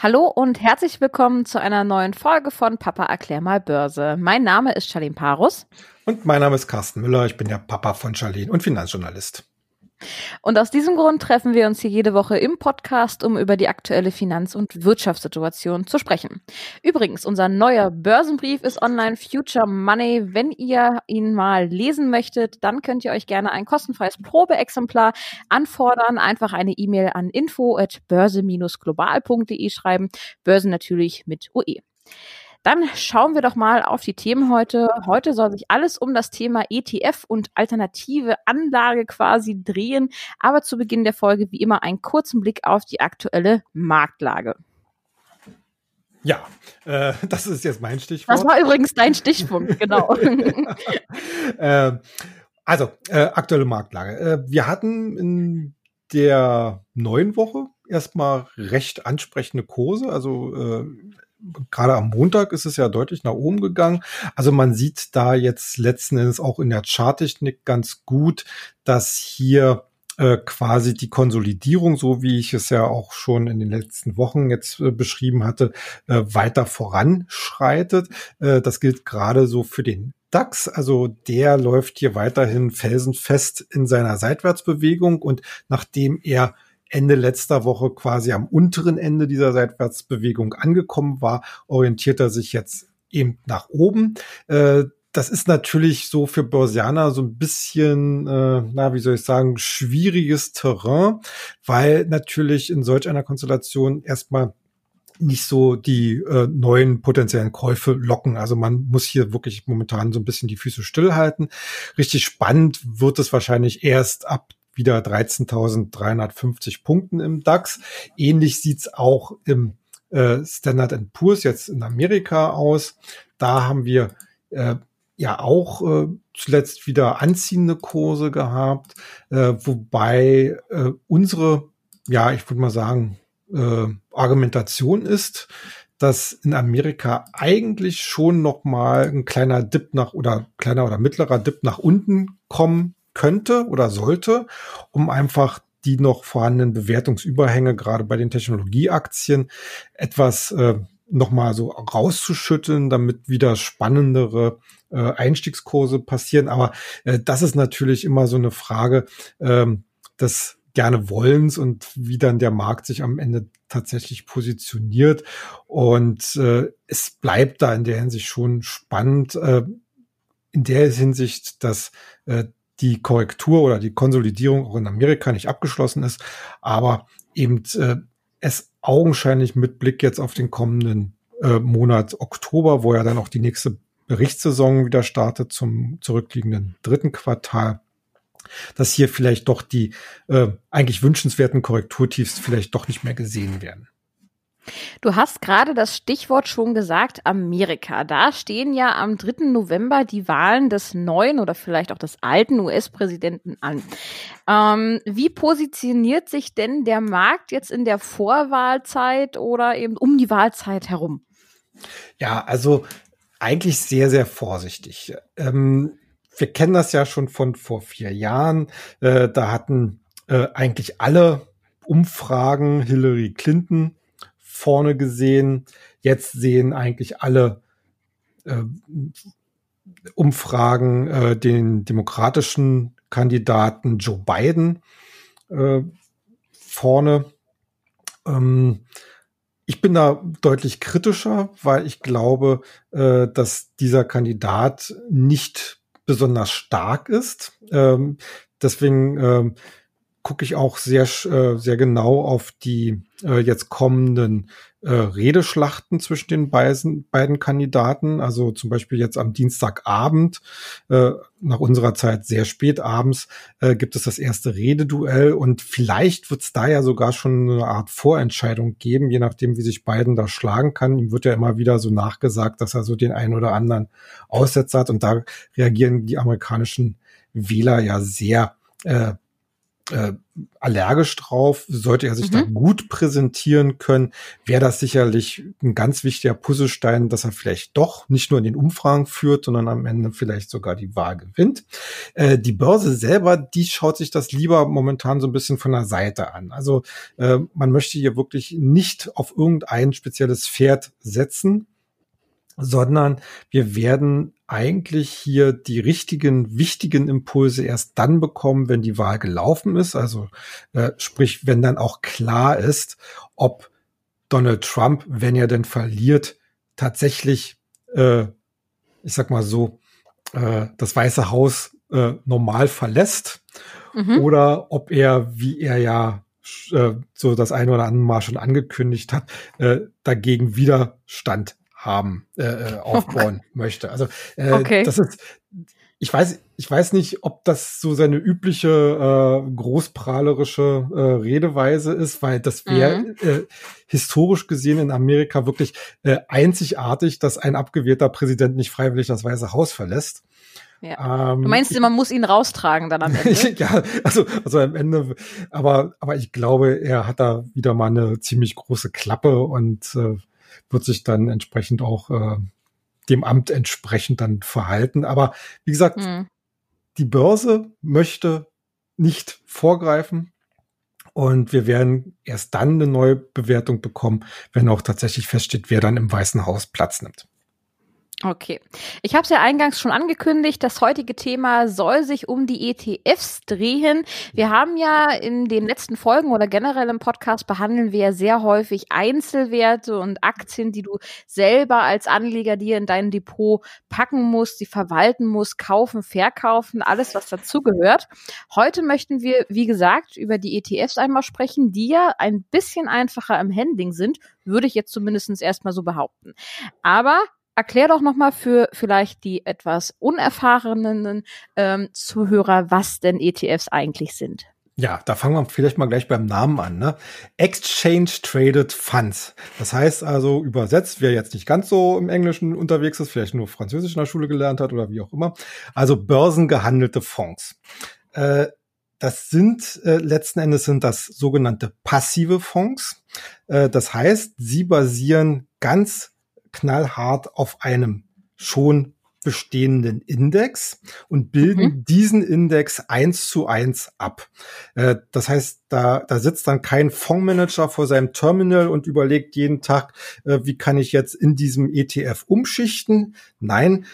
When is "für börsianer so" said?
96.26-97.22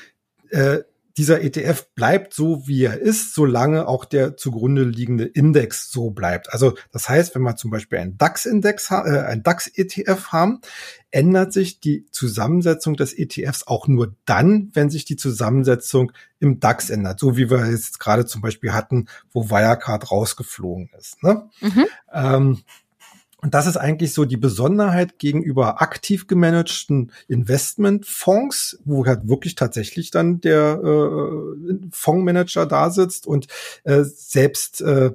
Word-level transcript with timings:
äh, 0.51 0.81
dieser 1.17 1.43
ETF 1.43 1.87
bleibt 1.95 2.35
so, 2.35 2.67
wie 2.67 2.83
er 2.83 3.01
ist, 3.01 3.35
solange 3.35 3.87
auch 3.87 4.05
der 4.05 4.37
zugrunde 4.37 4.83
liegende 4.83 5.25
Index 5.25 5.91
so 5.91 6.11
bleibt. 6.11 6.53
Also 6.53 6.75
das 6.93 7.09
heißt, 7.09 7.35
wenn 7.35 7.43
wir 7.43 7.57
zum 7.57 7.71
Beispiel 7.71 7.99
einen 7.99 8.19
DAX-Index, 8.19 8.91
äh, 8.91 8.95
ein 8.95 9.43
DAX-ETF 9.43 10.29
haben, 10.33 10.61
ändert 11.13 11.53
sich 11.53 11.79
die 11.79 12.07
Zusammensetzung 12.11 12.97
des 12.97 13.17
ETFs 13.17 13.67
auch 13.67 13.87
nur 13.87 14.17
dann, 14.25 14.71
wenn 14.73 14.91
sich 14.91 15.05
die 15.05 15.17
Zusammensetzung 15.17 16.11
im 16.41 16.59
DAX 16.59 16.91
ändert. 16.91 17.21
So 17.21 17.37
wie 17.37 17.49
wir 17.49 17.59
es 17.59 17.87
jetzt 17.87 18.01
gerade 18.01 18.27
zum 18.27 18.43
Beispiel 18.43 18.73
hatten, 18.73 19.07
wo 19.33 19.49
Wirecard 19.51 20.11
rausgeflogen 20.11 20.91
ist. 20.99 21.23
Ne? 21.23 21.49
Mhm. 21.61 21.85
Ähm, 22.13 22.63
und 23.45 23.53
das 23.53 23.67
ist 23.67 23.77
eigentlich 23.77 24.15
so 24.15 24.25
die 24.25 24.39
Besonderheit 24.39 25.19
gegenüber 25.19 25.83
aktiv 25.83 26.27
gemanagten 26.27 27.13
Investmentfonds, 27.29 28.79
wo 28.87 29.05
halt 29.05 29.29
wirklich 29.29 29.55
tatsächlich 29.55 30.11
dann 30.11 30.41
der 30.41 30.81
äh, 30.83 31.75
Fondsmanager 31.91 32.65
da 32.65 32.89
sitzt 32.89 33.27
und 33.27 33.49
äh, 33.85 34.03
selbst 34.03 34.81
äh, 34.81 35.11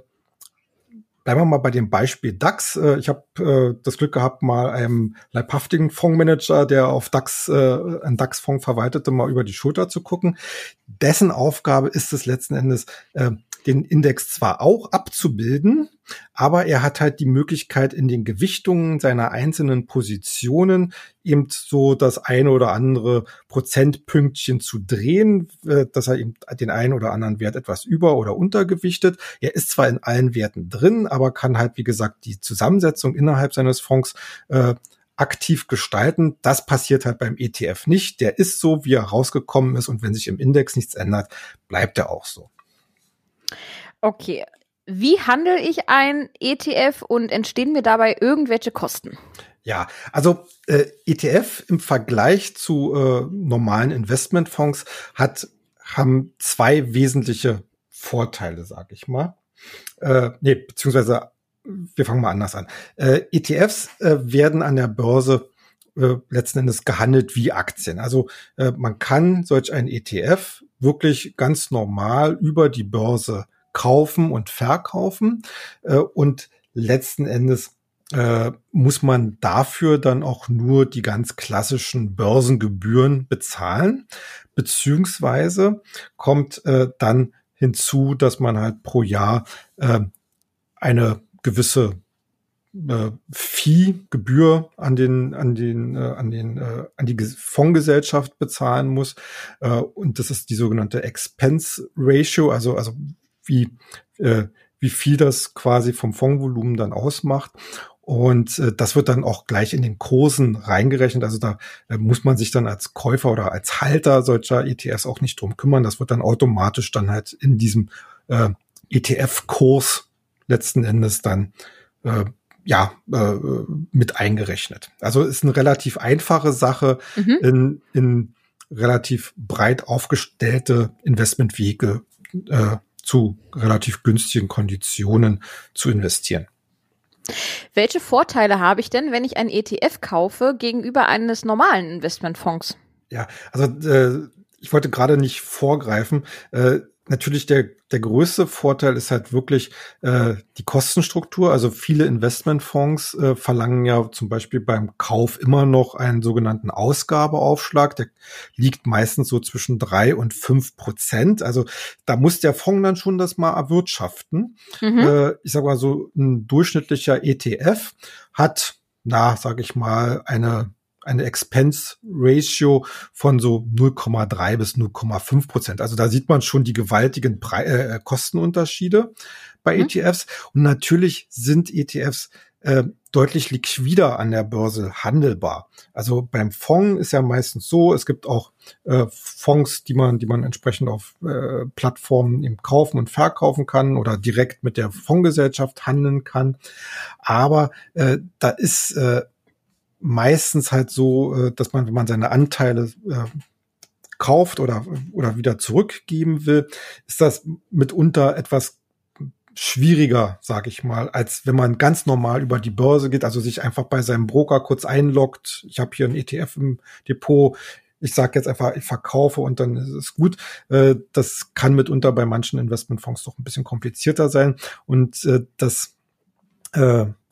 Bleiben 1.26 1.42
wir 1.42 1.46
mal 1.46 1.58
bei 1.58 1.70
dem 1.70 1.92
Beispiel 1.92 2.34
DAX. 2.34 2.76
Äh, 2.76 2.98
ich 2.98 3.10
habe 3.10 3.24
äh, 3.38 3.80
das 3.84 3.98
Glück 3.98 4.14
gehabt, 4.14 4.42
mal 4.42 4.72
einem 4.72 5.16
leibhaftigen 5.32 5.92
Fondsmanager, 5.92 6.66
der 6.66 6.88
auf 6.88 7.10
DAX, 7.10 7.50
äh, 7.50 7.54
einen 7.54 8.18
DAX-Fonds 8.18 8.64
verwaltete, 8.64 9.12
mal 9.12 9.30
über 9.30 9.44
die 9.44 9.54
Schulter 9.54 9.90
zu 9.90 10.02
gucken. 10.02 10.38
Dessen 10.88 11.30
Aufgabe 11.30 11.90
ist 11.90 12.14
es 12.14 12.26
letzten 12.26 12.56
Endes, 12.56 12.86
äh, 13.14 13.32
den 13.68 13.84
Index 13.84 14.30
zwar 14.30 14.62
auch 14.62 14.92
abzubilden, 14.92 15.90
aber 16.34 16.66
er 16.66 16.82
hat 16.82 17.02
halt 17.02 17.20
die 17.20 17.26
Möglichkeit, 17.26 17.94
in 17.94 18.08
den 18.08 18.24
Gewichtungen 18.24 19.00
seiner 19.00 19.32
einzelnen 19.32 19.86
Positionen 19.86 20.94
eben 21.24 21.48
so 21.50 21.96
das 21.96 22.18
eine 22.18 22.52
oder 22.52 22.72
andere 22.72 23.26
Prozentpünktchen 23.48 24.60
zu 24.60 24.80
drehen, 24.80 25.50
äh, 25.66 25.86
dass 25.92 26.08
er 26.08 26.18
eben 26.18 26.34
den 26.60 26.70
einen 26.70 26.94
oder 26.94 27.12
anderen 27.12 27.40
Wert 27.40 27.56
etwas 27.56 27.86
über- 27.86 28.16
oder 28.16 28.36
untergewichtet. 28.36 29.18
Er 29.42 29.56
ist 29.56 29.70
zwar 29.70 29.88
in 29.88 30.00
allen 30.02 30.36
Werten 30.36 30.70
drin, 30.70 31.08
aber 31.08 31.32
kann 31.32 31.58
halt, 31.58 31.78
wie 31.78 31.84
gesagt, 31.84 32.26
die 32.26 32.40
Zusammensetzung 32.40 33.16
innerhalb 33.16 33.54
seines 33.54 33.80
Fonds 33.80 34.14
äh, 34.48 34.76
aktiv 35.20 35.68
gestalten. 35.68 36.38
Das 36.42 36.66
passiert 36.66 37.06
halt 37.06 37.20
beim 37.20 37.36
ETF 37.38 37.88
nicht. 37.88 38.22
Der 38.22 38.40
ist 38.40 38.60
so, 38.60 38.86
wie 38.86 38.94
er 38.94 39.04
rausgekommen 39.04 39.76
ist 39.76 39.90
und 39.90 40.02
wenn 40.02 40.14
sich 40.14 40.28
im 40.28 40.40
Index 40.40 40.76
nichts 40.76 40.96
ändert, 40.96 41.32
bleibt 41.68 41.98
er 41.98 42.10
auch 42.10 42.26
so. 42.26 42.50
Okay. 44.02 44.46
Wie 44.86 45.20
handle 45.20 45.60
ich 45.60 45.88
ein 45.88 46.30
ETF 46.40 47.04
und 47.04 47.32
entstehen 47.32 47.74
mir 47.74 47.84
dabei 47.84 48.18
irgendwelche 48.20 48.72
Kosten? 48.72 49.18
Ja, 49.62 49.88
also 50.12 50.48
äh, 50.68 50.86
ETF 51.06 51.64
im 51.68 51.80
Vergleich 51.80 52.56
zu 52.56 52.96
äh, 52.96 53.28
normalen 53.32 53.92
Investmentfonds 53.92 54.86
hat 55.14 55.48
haben 55.84 56.34
zwei 56.40 56.94
wesentliche 56.94 57.64
Vorteile, 57.90 58.64
sage 58.66 58.94
ich 58.94 59.08
mal. 59.08 59.38
Äh, 60.02 60.32
nee, 60.42 60.56
beziehungsweise 60.56 61.32
wir 61.64 62.06
fangen 62.06 62.22
mal 62.22 62.32
anders 62.32 62.56
an. 62.56 62.68
Äh, 62.96 63.22
ETFs 63.32 63.90
äh, 64.00 64.18
werden 64.22 64.62
an 64.62 64.76
der 64.76 64.88
Börse 64.88 65.50
äh, 65.98 66.16
letzten 66.30 66.60
Endes 66.60 66.86
gehandelt 66.86 67.36
wie 67.36 67.52
Aktien. 67.52 68.00
Also 68.00 68.30
äh, 68.58 68.72
man 68.72 69.00
kann 69.00 69.44
solch 69.44 69.74
ein 69.74 69.88
ETF 69.88 70.64
wirklich 70.80 71.36
ganz 71.38 71.72
normal 71.72 72.38
über 72.42 72.70
die 72.70 72.84
Börse 72.84 73.46
kaufen 73.74 74.32
und 74.32 74.50
verkaufen. 74.50 75.44
Äh, 75.84 75.98
und 75.98 76.50
letzten 76.74 77.26
Endes 77.26 77.78
äh, 78.12 78.52
muss 78.72 79.04
man 79.04 79.38
dafür 79.40 80.00
dann 80.00 80.24
auch 80.24 80.50
nur 80.50 80.86
die 80.86 81.02
ganz 81.02 81.36
klassischen 81.36 82.16
Börsengebühren 82.16 83.28
bezahlen, 83.28 84.08
beziehungsweise 84.56 85.82
kommt 86.16 86.66
äh, 86.66 86.88
dann 86.98 87.34
hinzu, 87.54 88.16
dass 88.16 88.40
man 88.40 88.58
halt 88.58 88.84
pro 88.84 89.04
Jahr 89.04 89.44
eine 90.76 91.22
gewisse 91.44 92.02
äh, 92.74 93.12
Fee, 93.32 93.96
Gebühr 94.10 94.70
an 94.78 94.96
den, 94.96 95.34
an 95.34 95.56
den, 95.56 95.96
äh, 95.96 96.00
an 96.00 96.32
den, 96.32 96.58
äh, 96.58 96.86
an 96.96 97.06
die 97.06 97.18
Fondsgesellschaft 97.18 98.38
bezahlen 98.40 98.88
muss. 98.90 99.16
Äh, 99.60 99.70
und 99.70 100.20
das 100.20 100.32
ist 100.32 100.50
die 100.50 100.56
sogenannte 100.56 101.04
Expense 101.04 101.90
Ratio, 101.96 102.52
also, 102.52 102.76
also 102.76 102.94
wie, 103.44 103.70
äh, 104.18 104.46
wie 104.80 104.90
viel 104.90 105.18
das 105.18 105.54
quasi 105.54 105.94
vom 105.94 106.14
Fondsvolumen 106.14 106.78
dann 106.78 106.94
ausmacht. 106.94 107.52
Und 108.02 108.58
äh, 108.58 108.74
das 108.74 108.96
wird 108.96 109.10
dann 109.10 109.24
auch 109.24 109.46
gleich 109.46 109.74
in 109.74 109.84
den 109.84 110.00
Kursen 110.00 110.56
reingerechnet. 110.56 111.24
Also 111.24 111.38
da 111.38 111.58
äh, 111.90 111.98
muss 111.98 112.24
man 112.24 112.38
sich 112.38 112.50
dann 112.52 112.66
als 112.66 112.94
Käufer 112.94 113.32
oder 113.32 113.52
als 113.52 113.82
Halter 113.82 114.24
solcher 114.24 114.66
ETFs 114.66 115.06
auch 115.06 115.22
nicht 115.22 115.40
drum 115.40 115.58
kümmern. 115.58 115.84
Das 115.84 116.00
wird 116.00 116.10
dann 116.12 116.22
automatisch 116.22 116.92
dann 116.92 117.12
halt 117.12 117.34
in 117.34 117.58
diesem 117.58 117.90
äh, 118.28 118.50
ETF-Kurs 118.90 120.10
letzten 120.48 120.84
Endes 120.84 121.22
dann 121.22 121.54
äh, 122.04 122.26
ja, 122.70 122.92
äh, 123.12 123.34
mit 123.92 124.18
eingerechnet. 124.18 124.92
Also 125.02 125.24
ist 125.24 125.42
eine 125.42 125.56
relativ 125.56 125.98
einfache 125.98 126.54
Sache 126.54 127.00
mhm. 127.16 127.38
in, 127.42 127.82
in 127.94 128.36
relativ 128.70 129.34
breit 129.36 129.88
aufgestellte 129.88 130.92
Investmentwege 131.02 132.04
äh, 132.48 132.78
zu 133.02 133.40
relativ 133.56 134.04
günstigen 134.04 134.48
Konditionen 134.48 135.42
zu 135.74 135.90
investieren. 135.90 136.46
Welche 137.74 138.00
Vorteile 138.00 138.60
habe 138.60 138.82
ich 138.82 138.92
denn, 138.92 139.12
wenn 139.12 139.24
ich 139.24 139.38
einen 139.38 139.50
ETF 139.50 140.00
kaufe 140.00 140.56
gegenüber 140.56 141.08
eines 141.08 141.44
normalen 141.44 141.90
Investmentfonds? 141.90 142.78
Ja, 143.10 143.28
also 143.52 143.66
äh, 143.90 144.28
ich 144.60 144.72
wollte 144.72 144.92
gerade 144.92 145.18
nicht 145.18 145.42
vorgreifen. 145.42 146.24
Äh, 146.52 146.82
natürlich 147.10 147.46
der, 147.46 147.66
der 147.92 148.00
größte 148.00 148.48
Vorteil 148.48 148.96
ist 148.96 149.12
halt 149.12 149.34
wirklich 149.34 149.72
äh, 150.02 150.36
die 150.58 150.64
Kostenstruktur. 150.64 151.52
Also 151.52 151.72
viele 151.72 152.06
Investmentfonds 152.06 153.16
äh, 153.16 153.36
verlangen 153.36 153.86
ja 153.86 154.10
zum 154.12 154.30
Beispiel 154.30 154.60
beim 154.60 154.98
Kauf 154.98 155.40
immer 155.40 155.66
noch 155.66 155.96
einen 155.96 156.22
sogenannten 156.22 156.70
Ausgabeaufschlag. 156.70 157.96
Der 157.96 158.08
liegt 158.56 158.88
meistens 158.88 159.28
so 159.28 159.40
zwischen 159.40 159.80
drei 159.80 160.16
und 160.16 160.34
fünf 160.34 160.76
Prozent. 160.76 161.42
Also 161.42 161.66
da 162.06 162.16
muss 162.16 162.40
der 162.40 162.54
Fonds 162.54 162.84
dann 162.84 162.96
schon 162.96 163.18
das 163.18 163.38
mal 163.38 163.54
erwirtschaften. 163.54 164.58
Mhm. 164.82 165.00
Äh, 165.00 165.32
ich 165.44 165.52
sag 165.52 165.64
mal 165.64 165.78
so, 165.78 166.12
ein 166.16 166.48
durchschnittlicher 166.48 167.24
ETF 167.24 167.94
hat, 168.34 168.76
na, 169.04 169.36
sag 169.36 169.60
ich 169.60 169.76
mal, 169.76 170.22
eine 170.26 170.72
eine 171.04 171.24
Expense 171.24 171.96
Ratio 172.04 172.86
von 173.14 173.40
so 173.40 173.66
0,3 173.74 174.58
bis 174.58 174.76
0,5 174.76 175.48
Prozent. 175.48 175.82
Also 175.82 175.96
da 175.96 176.08
sieht 176.08 176.30
man 176.30 176.42
schon 176.42 176.64
die 176.64 176.74
gewaltigen 176.74 177.40
Pre 177.40 177.66
äh, 177.66 178.00
Kostenunterschiede 178.04 179.14
bei 179.64 179.78
mhm. 179.78 179.84
ETFs. 179.84 180.28
Und 180.54 180.64
natürlich 180.64 181.28
sind 181.30 181.74
ETFs 181.74 182.30
äh, 182.62 182.84
deutlich 183.12 183.50
liquider 183.52 184.20
an 184.20 184.32
der 184.32 184.44
Börse 184.44 184.92
handelbar. 184.94 185.70
Also 185.94 186.22
beim 186.22 186.52
Fonds 186.52 187.00
ist 187.00 187.12
ja 187.12 187.22
meistens 187.22 187.68
so, 187.68 187.94
es 187.94 188.06
gibt 188.06 188.28
auch 188.28 188.52
äh, 188.84 189.06
Fonds, 189.10 189.84
die 189.84 189.94
man, 189.94 190.20
die 190.20 190.26
man 190.26 190.44
entsprechend 190.44 190.90
auf 190.90 191.16
äh, 191.24 191.66
Plattformen 191.76 192.44
eben 192.44 192.58
kaufen 192.58 192.98
und 192.98 193.10
verkaufen 193.10 193.66
kann 193.66 193.98
oder 193.98 194.18
direkt 194.18 194.64
mit 194.64 194.78
der 194.78 194.92
Fondsgesellschaft 194.92 195.88
handeln 195.88 196.24
kann. 196.24 196.58
Aber 197.18 197.72
äh, 197.94 198.20
da 198.38 198.50
ist 198.50 198.92
äh, 198.92 199.24
meistens 200.00 200.72
halt 200.72 200.90
so, 200.90 201.36
äh, 201.36 201.52
dass 201.52 201.74
man, 201.74 201.88
wenn 201.88 201.94
man 201.94 202.08
seine 202.08 202.32
Anteile 202.32 202.92
äh, 203.10 203.26
kauft 204.18 204.60
oder, 204.60 204.86
oder 205.12 205.38
wieder 205.38 205.58
zurückgeben 205.58 206.46
will, 206.46 206.68
ist 207.08 207.22
das 207.22 207.48
mitunter 207.72 208.36
etwas 208.38 208.78
schwieriger, 209.56 210.40
sag 210.42 210.68
ich 210.68 210.84
mal, 210.84 211.10
als 211.10 211.46
wenn 211.46 211.56
man 211.56 211.78
ganz 211.78 212.06
normal 212.06 212.42
über 212.42 212.60
die 212.60 212.70
Börse 212.70 213.10
geht, 213.10 213.26
also 213.26 213.42
sich 213.42 213.62
einfach 213.62 213.84
bei 213.86 214.02
seinem 214.02 214.28
Broker 214.28 214.62
kurz 214.62 214.86
einloggt. 214.86 215.66
Ich 215.68 215.80
habe 215.80 215.92
hier 215.94 216.08
ein 216.08 216.16
ETF 216.16 216.58
im 216.58 216.80
Depot. 217.08 217.58
Ich 218.00 218.14
sage 218.14 218.40
jetzt 218.40 218.48
einfach, 218.48 218.76
ich 218.78 218.86
verkaufe 218.86 219.42
und 219.42 219.60
dann 219.60 219.76
ist 219.76 219.90
es 219.90 220.16
gut. 220.16 220.38
Äh, 220.70 220.96
das 221.12 221.54
kann 221.56 221.76
mitunter 221.76 222.14
bei 222.14 222.26
manchen 222.26 222.60
Investmentfonds 222.60 223.24
doch 223.24 223.38
ein 223.38 223.44
bisschen 223.44 223.66
komplizierter 223.66 224.30
sein. 224.30 224.56
Und 224.86 225.28
das 225.58 225.96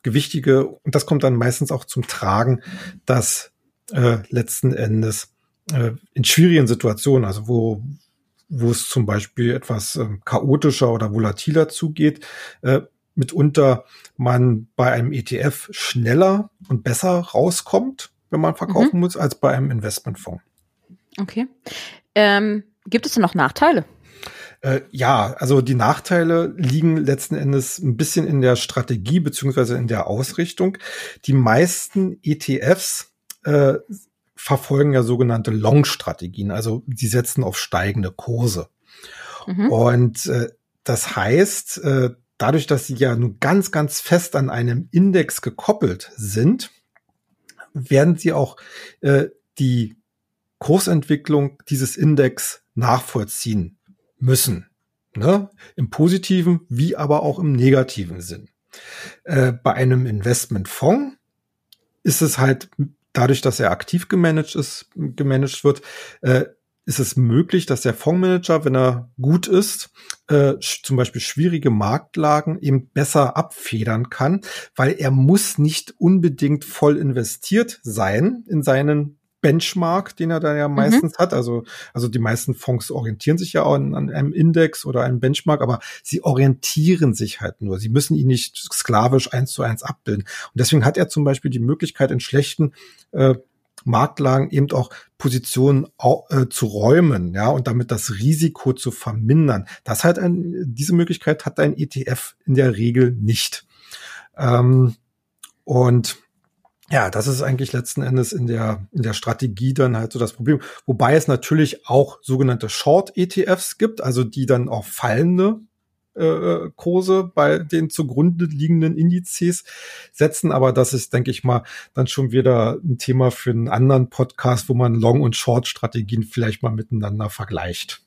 gewichtige, 0.02 0.66
und 0.66 0.94
das 0.94 1.06
kommt 1.06 1.24
dann 1.24 1.36
meistens 1.36 1.72
auch 1.72 1.84
zum 1.84 2.06
Tragen, 2.06 2.62
dass 3.06 3.52
äh, 3.92 4.18
letzten 4.30 4.72
Endes 4.72 5.34
äh, 5.72 5.92
in 6.14 6.24
schwierigen 6.24 6.66
Situationen, 6.66 7.24
also 7.24 7.48
wo, 7.48 7.82
wo 8.48 8.70
es 8.70 8.88
zum 8.88 9.06
Beispiel 9.06 9.52
etwas 9.52 9.96
äh, 9.96 10.06
chaotischer 10.24 10.92
oder 10.92 11.12
volatiler 11.12 11.68
zugeht, 11.68 12.24
äh, 12.62 12.80
mitunter 13.14 13.84
man 14.16 14.68
bei 14.76 14.92
einem 14.92 15.12
ETF 15.12 15.68
schneller 15.72 16.50
und 16.68 16.84
besser 16.84 17.18
rauskommt, 17.18 18.10
wenn 18.30 18.40
man 18.40 18.54
verkaufen 18.54 18.96
mhm. 18.96 19.00
muss, 19.00 19.16
als 19.16 19.34
bei 19.34 19.54
einem 19.54 19.70
Investmentfonds. 19.70 20.42
Okay. 21.20 21.48
Ähm, 22.14 22.62
gibt 22.86 23.06
es 23.06 23.14
denn 23.14 23.22
noch 23.22 23.34
Nachteile? 23.34 23.84
Äh, 24.60 24.80
ja, 24.90 25.34
also 25.38 25.60
die 25.60 25.74
Nachteile 25.74 26.52
liegen 26.56 26.96
letzten 26.96 27.36
Endes 27.36 27.78
ein 27.78 27.96
bisschen 27.96 28.26
in 28.26 28.40
der 28.40 28.56
Strategie 28.56 29.20
beziehungsweise 29.20 29.76
in 29.76 29.86
der 29.86 30.08
Ausrichtung. 30.08 30.78
Die 31.24 31.32
meisten 31.32 32.18
ETFs 32.22 33.12
äh, 33.44 33.74
verfolgen 34.34 34.92
ja 34.92 35.02
sogenannte 35.02 35.50
Long-Strategien, 35.50 36.50
also 36.50 36.82
die 36.86 37.08
setzen 37.08 37.44
auf 37.44 37.58
steigende 37.58 38.10
Kurse. 38.10 38.68
Mhm. 39.46 39.70
Und 39.70 40.26
äh, 40.26 40.50
das 40.84 41.16
heißt, 41.16 41.78
äh, 41.84 42.10
dadurch, 42.36 42.66
dass 42.66 42.86
sie 42.86 42.94
ja 42.94 43.14
nun 43.14 43.38
ganz, 43.40 43.70
ganz 43.70 44.00
fest 44.00 44.34
an 44.36 44.50
einem 44.50 44.88
Index 44.90 45.42
gekoppelt 45.42 46.10
sind, 46.16 46.70
werden 47.74 48.16
sie 48.16 48.32
auch 48.32 48.56
äh, 49.02 49.26
die 49.58 49.96
Kursentwicklung 50.58 51.62
dieses 51.68 51.96
Index 51.96 52.62
nachvollziehen 52.74 53.77
müssen. 54.18 54.66
Ne? 55.16 55.50
Im 55.76 55.90
positiven 55.90 56.60
wie 56.68 56.96
aber 56.96 57.22
auch 57.22 57.38
im 57.38 57.52
negativen 57.52 58.20
Sinn. 58.20 58.48
Äh, 59.24 59.52
bei 59.52 59.74
einem 59.74 60.06
Investmentfonds 60.06 61.16
ist 62.02 62.22
es 62.22 62.38
halt 62.38 62.70
dadurch, 63.12 63.40
dass 63.40 63.60
er 63.60 63.70
aktiv 63.70 64.08
gemanagt 64.08 64.54
ist, 64.54 64.90
gemanagt 64.94 65.64
wird, 65.64 65.82
äh, 66.20 66.44
ist 66.88 67.00
es 67.00 67.16
möglich, 67.16 67.66
dass 67.66 67.82
der 67.82 67.92
Fondsmanager, 67.92 68.64
wenn 68.64 68.74
er 68.74 69.10
gut 69.20 69.46
ist, 69.46 69.90
äh, 70.28 70.54
zum 70.62 70.96
Beispiel 70.96 71.20
schwierige 71.20 71.68
Marktlagen 71.68 72.58
eben 72.60 72.88
besser 72.88 73.36
abfedern 73.36 74.08
kann, 74.08 74.40
weil 74.74 74.92
er 74.98 75.10
muss 75.10 75.58
nicht 75.58 75.94
unbedingt 75.98 76.64
voll 76.64 76.96
investiert 76.96 77.78
sein 77.82 78.42
in 78.48 78.62
seinen 78.62 79.17
Benchmark, 79.40 80.16
den 80.16 80.30
er 80.30 80.40
da 80.40 80.56
ja 80.56 80.68
mhm. 80.68 80.74
meistens 80.74 81.12
mhm. 81.12 81.18
hat. 81.18 81.32
Also, 81.32 81.64
also 81.92 82.08
die 82.08 82.18
meisten 82.18 82.54
Fonds 82.54 82.90
orientieren 82.90 83.38
sich 83.38 83.52
ja 83.52 83.62
auch 83.62 83.74
an, 83.74 83.94
an, 83.94 84.10
einem 84.10 84.32
Index 84.32 84.84
oder 84.84 85.02
einem 85.02 85.20
Benchmark, 85.20 85.60
aber 85.60 85.80
sie 86.02 86.22
orientieren 86.22 87.14
sich 87.14 87.40
halt 87.40 87.60
nur. 87.60 87.78
Sie 87.78 87.88
müssen 87.88 88.16
ihn 88.16 88.26
nicht 88.26 88.56
sklavisch 88.56 89.32
eins 89.32 89.52
zu 89.52 89.62
eins 89.62 89.82
abbilden. 89.82 90.24
Und 90.24 90.54
deswegen 90.54 90.84
hat 90.84 90.96
er 90.96 91.08
zum 91.08 91.24
Beispiel 91.24 91.50
die 91.50 91.60
Möglichkeit, 91.60 92.10
in 92.10 92.20
schlechten 92.20 92.72
äh, 93.12 93.34
Marktlagen 93.84 94.50
eben 94.50 94.70
auch 94.72 94.90
Positionen 95.18 95.86
äh, 96.30 96.46
zu 96.50 96.66
räumen, 96.66 97.32
ja, 97.34 97.48
und 97.48 97.66
damit 97.66 97.90
das 97.90 98.14
Risiko 98.18 98.72
zu 98.72 98.90
vermindern. 98.90 99.66
Das 99.84 100.04
hat 100.04 100.18
ein, 100.18 100.64
diese 100.66 100.94
Möglichkeit 100.94 101.46
hat 101.46 101.58
ein 101.58 101.76
ETF 101.76 102.34
in 102.44 102.54
der 102.54 102.76
Regel 102.76 103.12
nicht. 103.12 103.66
Ähm, 104.36 104.96
und 105.64 106.18
ja, 106.90 107.10
das 107.10 107.26
ist 107.26 107.42
eigentlich 107.42 107.72
letzten 107.72 108.02
Endes 108.02 108.32
in 108.32 108.46
der, 108.46 108.86
in 108.92 109.02
der 109.02 109.12
Strategie 109.12 109.74
dann 109.74 109.96
halt 109.96 110.12
so 110.12 110.18
das 110.18 110.32
Problem. 110.32 110.60
Wobei 110.86 111.14
es 111.14 111.28
natürlich 111.28 111.86
auch 111.86 112.18
sogenannte 112.22 112.68
Short-ETFs 112.68 113.76
gibt, 113.78 114.00
also 114.00 114.24
die 114.24 114.46
dann 114.46 114.68
auch 114.68 114.86
fallende 114.86 115.60
äh, 116.14 116.70
Kurse 116.76 117.30
bei 117.34 117.58
den 117.58 117.90
zugrunde 117.90 118.46
liegenden 118.46 118.96
Indizes 118.96 119.64
setzen. 120.12 120.50
Aber 120.50 120.72
das 120.72 120.94
ist, 120.94 121.12
denke 121.12 121.30
ich 121.30 121.44
mal, 121.44 121.62
dann 121.94 122.06
schon 122.06 122.32
wieder 122.32 122.78
ein 122.82 122.98
Thema 122.98 123.30
für 123.30 123.50
einen 123.50 123.68
anderen 123.68 124.08
Podcast, 124.08 124.68
wo 124.68 124.74
man 124.74 124.94
Long- 124.94 125.20
und 125.22 125.36
Short-Strategien 125.36 126.22
vielleicht 126.22 126.62
mal 126.62 126.72
miteinander 126.72 127.30
vergleicht. 127.30 128.02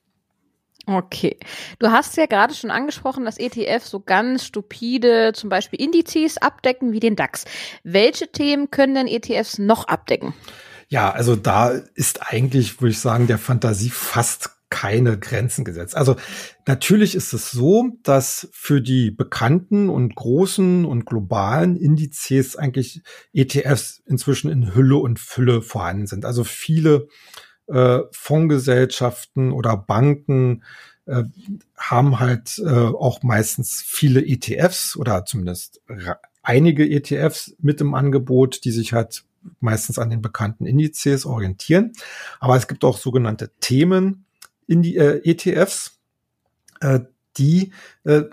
Okay. 0.88 1.38
Du 1.80 1.92
hast 1.92 2.18
ja 2.18 2.26
gerade 2.26 2.54
schon 2.54 2.72
angesprochen, 2.72 3.26
dass 3.26 3.38
ETF 3.38 3.86
so 3.86 4.00
ganz 4.00 4.46
stupide 4.46 5.32
zum 5.34 5.50
Beispiel 5.50 5.80
Indizes 5.80 6.38
abdecken 6.38 6.92
wie 6.92 7.00
den 7.00 7.16
DAX. 7.16 7.46
Welche 7.84 8.32
Themen 8.32 8.72
können 8.72 8.96
denn 8.96 9.08
ETFs 9.08 9.60
noch 9.60 9.88
abdecken? 9.88 10.34
Ja, 10.90 11.12
also 11.12 11.36
da 11.36 11.70
ist 11.70 12.32
eigentlich, 12.32 12.82
würde 12.82 12.92
ich 12.92 13.00
sagen, 13.00 13.28
der 13.28 13.38
Fantasie 13.38 13.92
fast 13.92 14.50
keine 14.72 15.20
Grenzen 15.20 15.64
gesetzt. 15.64 15.96
Also 15.96 16.16
natürlich 16.66 17.14
ist 17.14 17.34
es 17.34 17.52
so, 17.52 17.92
dass 18.04 18.50
für 18.52 18.82
die 18.82 19.12
bekannten 19.12 19.90
und 19.90 20.16
großen 20.16 20.86
und 20.86 21.06
globalen 21.06 21.76
Indizes 21.76 22.56
eigentlich 22.56 23.02
ETFs 23.34 24.02
inzwischen 24.06 24.50
in 24.50 24.74
Hülle 24.74 24.96
und 24.96 25.20
Fülle 25.20 25.62
vorhanden 25.62 26.08
sind. 26.08 26.26
Also 26.26 26.44
viele 26.44 27.08
äh, 27.68 28.00
Fondsgesellschaften 28.12 29.52
oder 29.52 29.78
Banken 29.78 30.64
äh, 31.06 31.24
haben 31.78 32.20
halt 32.20 32.60
äh, 32.60 32.70
auch 32.70 33.24
meistens 33.24 33.84
viele 33.86 34.26
ETFs 34.26 34.96
oder 34.96 35.26
zumindest 35.26 35.82
einige 36.44 36.90
ETFs 36.90 37.56
mit 37.60 37.82
im 37.82 37.94
Angebot, 37.94 38.64
die 38.66 38.72
sich 38.72 38.94
halt 38.94 39.24
meistens 39.60 40.00
an 40.00 40.10
den 40.10 40.22
bekannten 40.22 40.66
Indizes 40.66 41.26
orientieren. 41.26 41.94
Aber 42.40 42.56
es 42.56 42.68
gibt 42.68 42.84
auch 42.84 42.98
sogenannte 42.98 43.52
Themen 43.60 44.26
in 44.68 44.82
die 44.82 44.98
äh, 44.98 45.22
ETFs, 45.24 46.00
äh, 46.80 47.02
die 47.38 47.72
äh, 48.04 48.24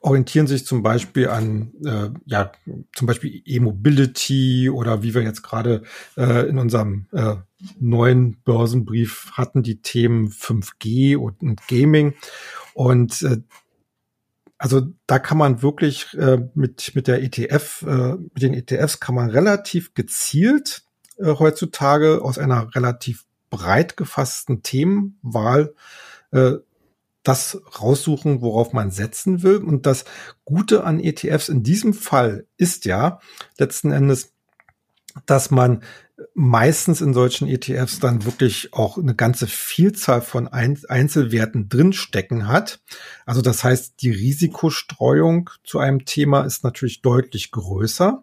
orientieren 0.00 0.46
sich 0.46 0.66
zum 0.66 0.82
Beispiel 0.82 1.28
an, 1.28 1.72
äh, 1.84 2.10
ja, 2.26 2.52
zum 2.94 3.06
Beispiel 3.06 3.42
E-Mobility 3.44 4.68
oder 4.68 5.02
wie 5.02 5.14
wir 5.14 5.22
jetzt 5.22 5.42
gerade 5.42 5.82
äh, 6.16 6.48
in 6.48 6.58
unserem 6.58 7.06
äh, 7.12 7.36
neuen 7.78 8.36
Börsenbrief 8.44 9.32
hatten, 9.32 9.62
die 9.62 9.82
Themen 9.82 10.28
5G 10.28 11.16
und, 11.16 11.66
Gaming. 11.68 12.14
Und 12.74 13.22
äh, 13.22 13.38
also 14.58 14.82
da 15.06 15.18
kann 15.18 15.38
man 15.38 15.62
wirklich 15.62 16.14
äh, 16.14 16.38
mit, 16.54 16.92
mit 16.94 17.08
der 17.08 17.22
ETF, 17.22 17.82
äh, 17.82 18.14
mit 18.14 18.42
den 18.42 18.54
ETFs 18.54 19.00
kann 19.00 19.14
man 19.14 19.30
relativ 19.30 19.94
gezielt 19.94 20.84
äh, 21.18 21.34
heutzutage 21.38 22.22
aus 22.22 22.38
einer 22.38 22.74
relativ 22.74 23.24
breit 23.50 23.96
gefassten 23.96 24.62
Themenwahl 24.62 25.74
äh, 26.30 26.54
das 27.22 27.60
raussuchen, 27.80 28.40
worauf 28.40 28.72
man 28.72 28.90
setzen 28.90 29.42
will. 29.42 29.58
Und 29.58 29.86
das 29.86 30.04
Gute 30.44 30.84
an 30.84 30.98
ETFs 30.98 31.48
in 31.48 31.62
diesem 31.62 31.94
Fall 31.94 32.46
ist 32.56 32.84
ja 32.84 33.20
letzten 33.58 33.92
Endes, 33.92 34.32
dass 35.26 35.50
man 35.50 35.82
meistens 36.34 37.00
in 37.00 37.14
solchen 37.14 37.48
ETFs 37.48 37.98
dann 37.98 38.24
wirklich 38.24 38.72
auch 38.72 38.98
eine 38.98 39.14
ganze 39.14 39.46
Vielzahl 39.46 40.22
von 40.22 40.48
Einzelwerten 40.48 41.68
drinstecken 41.68 42.48
hat. 42.48 42.80
Also 43.26 43.42
das 43.42 43.64
heißt, 43.64 44.02
die 44.02 44.10
Risikostreuung 44.10 45.50
zu 45.64 45.78
einem 45.78 46.04
Thema 46.04 46.42
ist 46.42 46.64
natürlich 46.64 47.02
deutlich 47.02 47.50
größer, 47.50 48.12
mhm. 48.12 48.22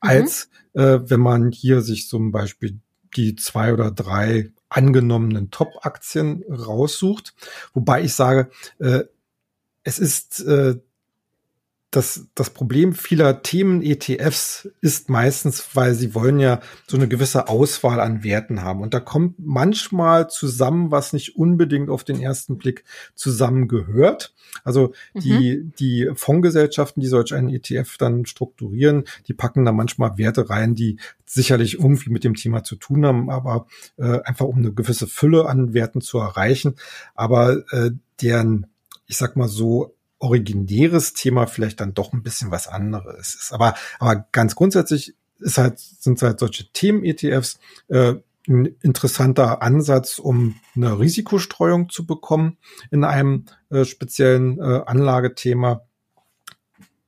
als 0.00 0.50
äh, 0.74 1.00
wenn 1.04 1.20
man 1.20 1.50
hier 1.50 1.82
sich 1.82 2.08
zum 2.08 2.32
Beispiel 2.32 2.80
die 3.16 3.36
zwei 3.36 3.72
oder 3.72 3.90
drei 3.90 4.50
angenommenen 4.68 5.50
Top-Aktien 5.50 6.44
raussucht. 6.48 7.34
Wobei 7.72 8.02
ich 8.02 8.14
sage, 8.14 8.50
äh, 8.78 9.04
es 9.82 9.98
ist 9.98 10.40
äh, 10.40 10.76
das, 11.90 12.28
das 12.34 12.50
Problem 12.50 12.92
vieler 12.92 13.42
Themen-ETFs 13.42 14.68
ist 14.82 15.08
meistens, 15.08 15.74
weil 15.74 15.94
sie 15.94 16.14
wollen 16.14 16.38
ja 16.38 16.60
so 16.86 16.98
eine 16.98 17.08
gewisse 17.08 17.48
Auswahl 17.48 18.00
an 18.00 18.22
Werten 18.22 18.62
haben. 18.62 18.82
Und 18.82 18.92
da 18.92 19.00
kommt 19.00 19.36
manchmal 19.38 20.28
zusammen, 20.28 20.90
was 20.90 21.14
nicht 21.14 21.36
unbedingt 21.36 21.88
auf 21.88 22.04
den 22.04 22.20
ersten 22.20 22.58
Blick 22.58 22.84
zusammengehört. 23.14 24.34
Also 24.64 24.92
die, 25.14 25.56
mhm. 25.56 25.72
die 25.78 26.10
Fondsgesellschaften, 26.14 27.00
die 27.00 27.08
solch 27.08 27.32
einen 27.32 27.48
ETF 27.48 27.96
dann 27.96 28.26
strukturieren, 28.26 29.04
die 29.26 29.34
packen 29.34 29.64
da 29.64 29.72
manchmal 29.72 30.18
Werte 30.18 30.50
rein, 30.50 30.74
die 30.74 30.98
sicherlich 31.24 31.74
irgendwie 31.78 32.10
mit 32.10 32.22
dem 32.22 32.34
Thema 32.34 32.64
zu 32.64 32.76
tun 32.76 33.06
haben, 33.06 33.30
aber 33.30 33.66
äh, 33.96 34.20
einfach 34.24 34.46
um 34.46 34.58
eine 34.58 34.72
gewisse 34.72 35.06
Fülle 35.06 35.46
an 35.46 35.72
Werten 35.72 36.02
zu 36.02 36.18
erreichen. 36.18 36.74
Aber 37.14 37.62
äh, 37.70 37.92
deren, 38.20 38.66
ich 39.06 39.16
sag 39.16 39.36
mal 39.36 39.48
so, 39.48 39.94
originäres 40.18 41.12
Thema 41.12 41.46
vielleicht 41.46 41.80
dann 41.80 41.94
doch 41.94 42.12
ein 42.12 42.22
bisschen 42.22 42.50
was 42.50 42.66
anderes 42.66 43.34
ist. 43.34 43.52
Aber, 43.52 43.74
aber 43.98 44.26
ganz 44.32 44.54
grundsätzlich 44.54 45.14
ist 45.38 45.58
halt, 45.58 45.78
sind 45.78 46.20
halt 46.22 46.40
solche 46.40 46.72
Themen-ETFs 46.72 47.58
äh, 47.88 48.14
ein 48.48 48.66
interessanter 48.80 49.62
Ansatz, 49.62 50.18
um 50.18 50.56
eine 50.74 50.98
Risikostreuung 50.98 51.90
zu 51.90 52.06
bekommen 52.06 52.56
in 52.90 53.04
einem 53.04 53.44
äh, 53.70 53.84
speziellen 53.84 54.58
äh, 54.58 54.82
Anlagethema. 54.86 55.82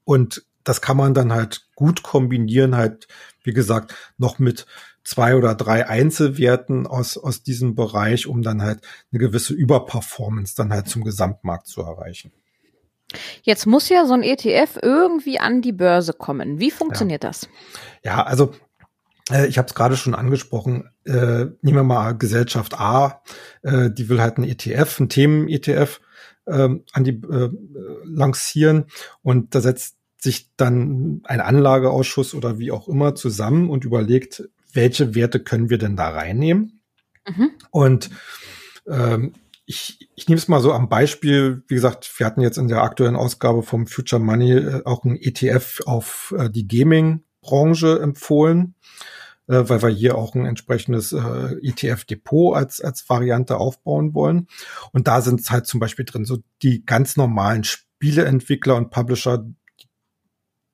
Und 0.05 0.45
das 0.64 0.81
kann 0.81 0.97
man 0.97 1.14
dann 1.14 1.33
halt 1.33 1.67
gut 1.75 2.02
kombinieren, 2.02 2.76
halt, 2.76 3.09
wie 3.43 3.52
gesagt, 3.55 3.95
noch 4.19 4.38
mit 4.38 4.67
zwei 5.02 5.35
oder 5.35 5.55
drei 5.55 5.88
Einzelwerten 5.88 6.87
aus, 6.87 7.17
aus 7.17 7.43
diesem 7.43 7.75
Bereich, 7.75 8.26
um 8.26 8.43
dann 8.43 8.61
halt 8.62 8.83
eine 9.11 9.19
gewisse 9.19 9.55
Überperformance 9.55 10.55
dann 10.55 10.73
halt 10.73 10.88
zum 10.88 11.02
Gesamtmarkt 11.05 11.67
zu 11.67 11.81
erreichen. 11.81 12.33
Jetzt 13.43 13.67
muss 13.67 13.88
ja 13.88 14.07
so 14.07 14.14
ein 14.14 14.23
ETF 14.23 14.79
irgendwie 14.83 15.40
an 15.40 15.62
die 15.62 15.73
Börse 15.73 16.12
kommen. 16.12 16.61
Wie 16.61 16.71
funktioniert 16.71 17.25
ja. 17.25 17.31
das? 17.31 17.49
Ja, 18.05 18.23
also 18.23 18.52
äh, 19.31 19.47
ich 19.47 19.59
habe 19.59 19.67
es 19.69 19.75
gerade 19.75 19.97
schon 19.97 20.14
angesprochen. 20.14 20.90
Äh, 21.05 21.47
nehmen 21.62 21.76
wir 21.76 21.85
mal 21.85 22.12
Gesellschaft 22.12 22.79
A, 22.79 23.23
äh, 23.62 23.90
die 23.90 24.09
will 24.09 24.21
halt 24.21 24.38
ein 24.38 24.44
ETF, 24.44 25.01
ein 25.01 25.09
Themen-ETF 25.09 26.01
ähm, 26.46 26.85
an 26.92 27.05
die 27.05 27.12
äh, 27.12 27.51
lancieren 28.05 28.87
und 29.23 29.55
da 29.55 29.61
setzt 29.61 29.96
sich 30.18 30.51
dann 30.57 31.23
ein 31.25 31.40
Anlageausschuss 31.40 32.35
oder 32.35 32.59
wie 32.59 32.73
auch 32.73 32.88
immer 32.88 33.14
zusammen 33.14 33.70
und 33.70 33.85
überlegt, 33.85 34.49
welche 34.73 35.14
Werte 35.14 35.40
können 35.40 35.70
wir 35.70 35.79
denn 35.79 35.96
da 35.96 36.11
reinnehmen? 36.11 36.81
Mhm. 37.27 37.51
Und 37.70 38.11
ähm, 38.87 39.33
ich, 39.70 40.09
ich 40.16 40.28
nehme 40.28 40.38
es 40.38 40.48
mal 40.48 40.61
so 40.61 40.72
am 40.72 40.88
Beispiel, 40.88 41.62
wie 41.68 41.76
gesagt, 41.76 42.12
wir 42.18 42.26
hatten 42.26 42.40
jetzt 42.40 42.59
in 42.59 42.66
der 42.66 42.83
aktuellen 42.83 43.14
Ausgabe 43.14 43.62
vom 43.62 43.87
Future 43.87 44.20
Money 44.20 44.54
äh, 44.54 44.83
auch 44.85 45.04
ein 45.04 45.16
ETF 45.16 45.83
auf 45.87 46.35
äh, 46.37 46.50
die 46.50 46.66
Gaming-Branche 46.66 48.00
empfohlen, 48.02 48.74
äh, 49.46 49.62
weil 49.68 49.80
wir 49.80 49.88
hier 49.90 50.18
auch 50.18 50.35
ein 50.35 50.44
entsprechendes 50.44 51.12
ETF-Depot 51.12 52.56
als, 52.56 52.80
als 52.80 53.09
Variante 53.09 53.59
aufbauen 53.59 54.12
wollen. 54.12 54.48
Und 54.90 55.06
da 55.06 55.20
sind 55.20 55.48
halt 55.48 55.66
zum 55.66 55.78
Beispiel 55.78 56.04
drin 56.04 56.24
so 56.24 56.38
die 56.62 56.85
ganz 56.85 57.16
normalen 57.16 57.62
Spieleentwickler 57.62 58.74
und 58.74 58.90
Publisher, 58.90 59.46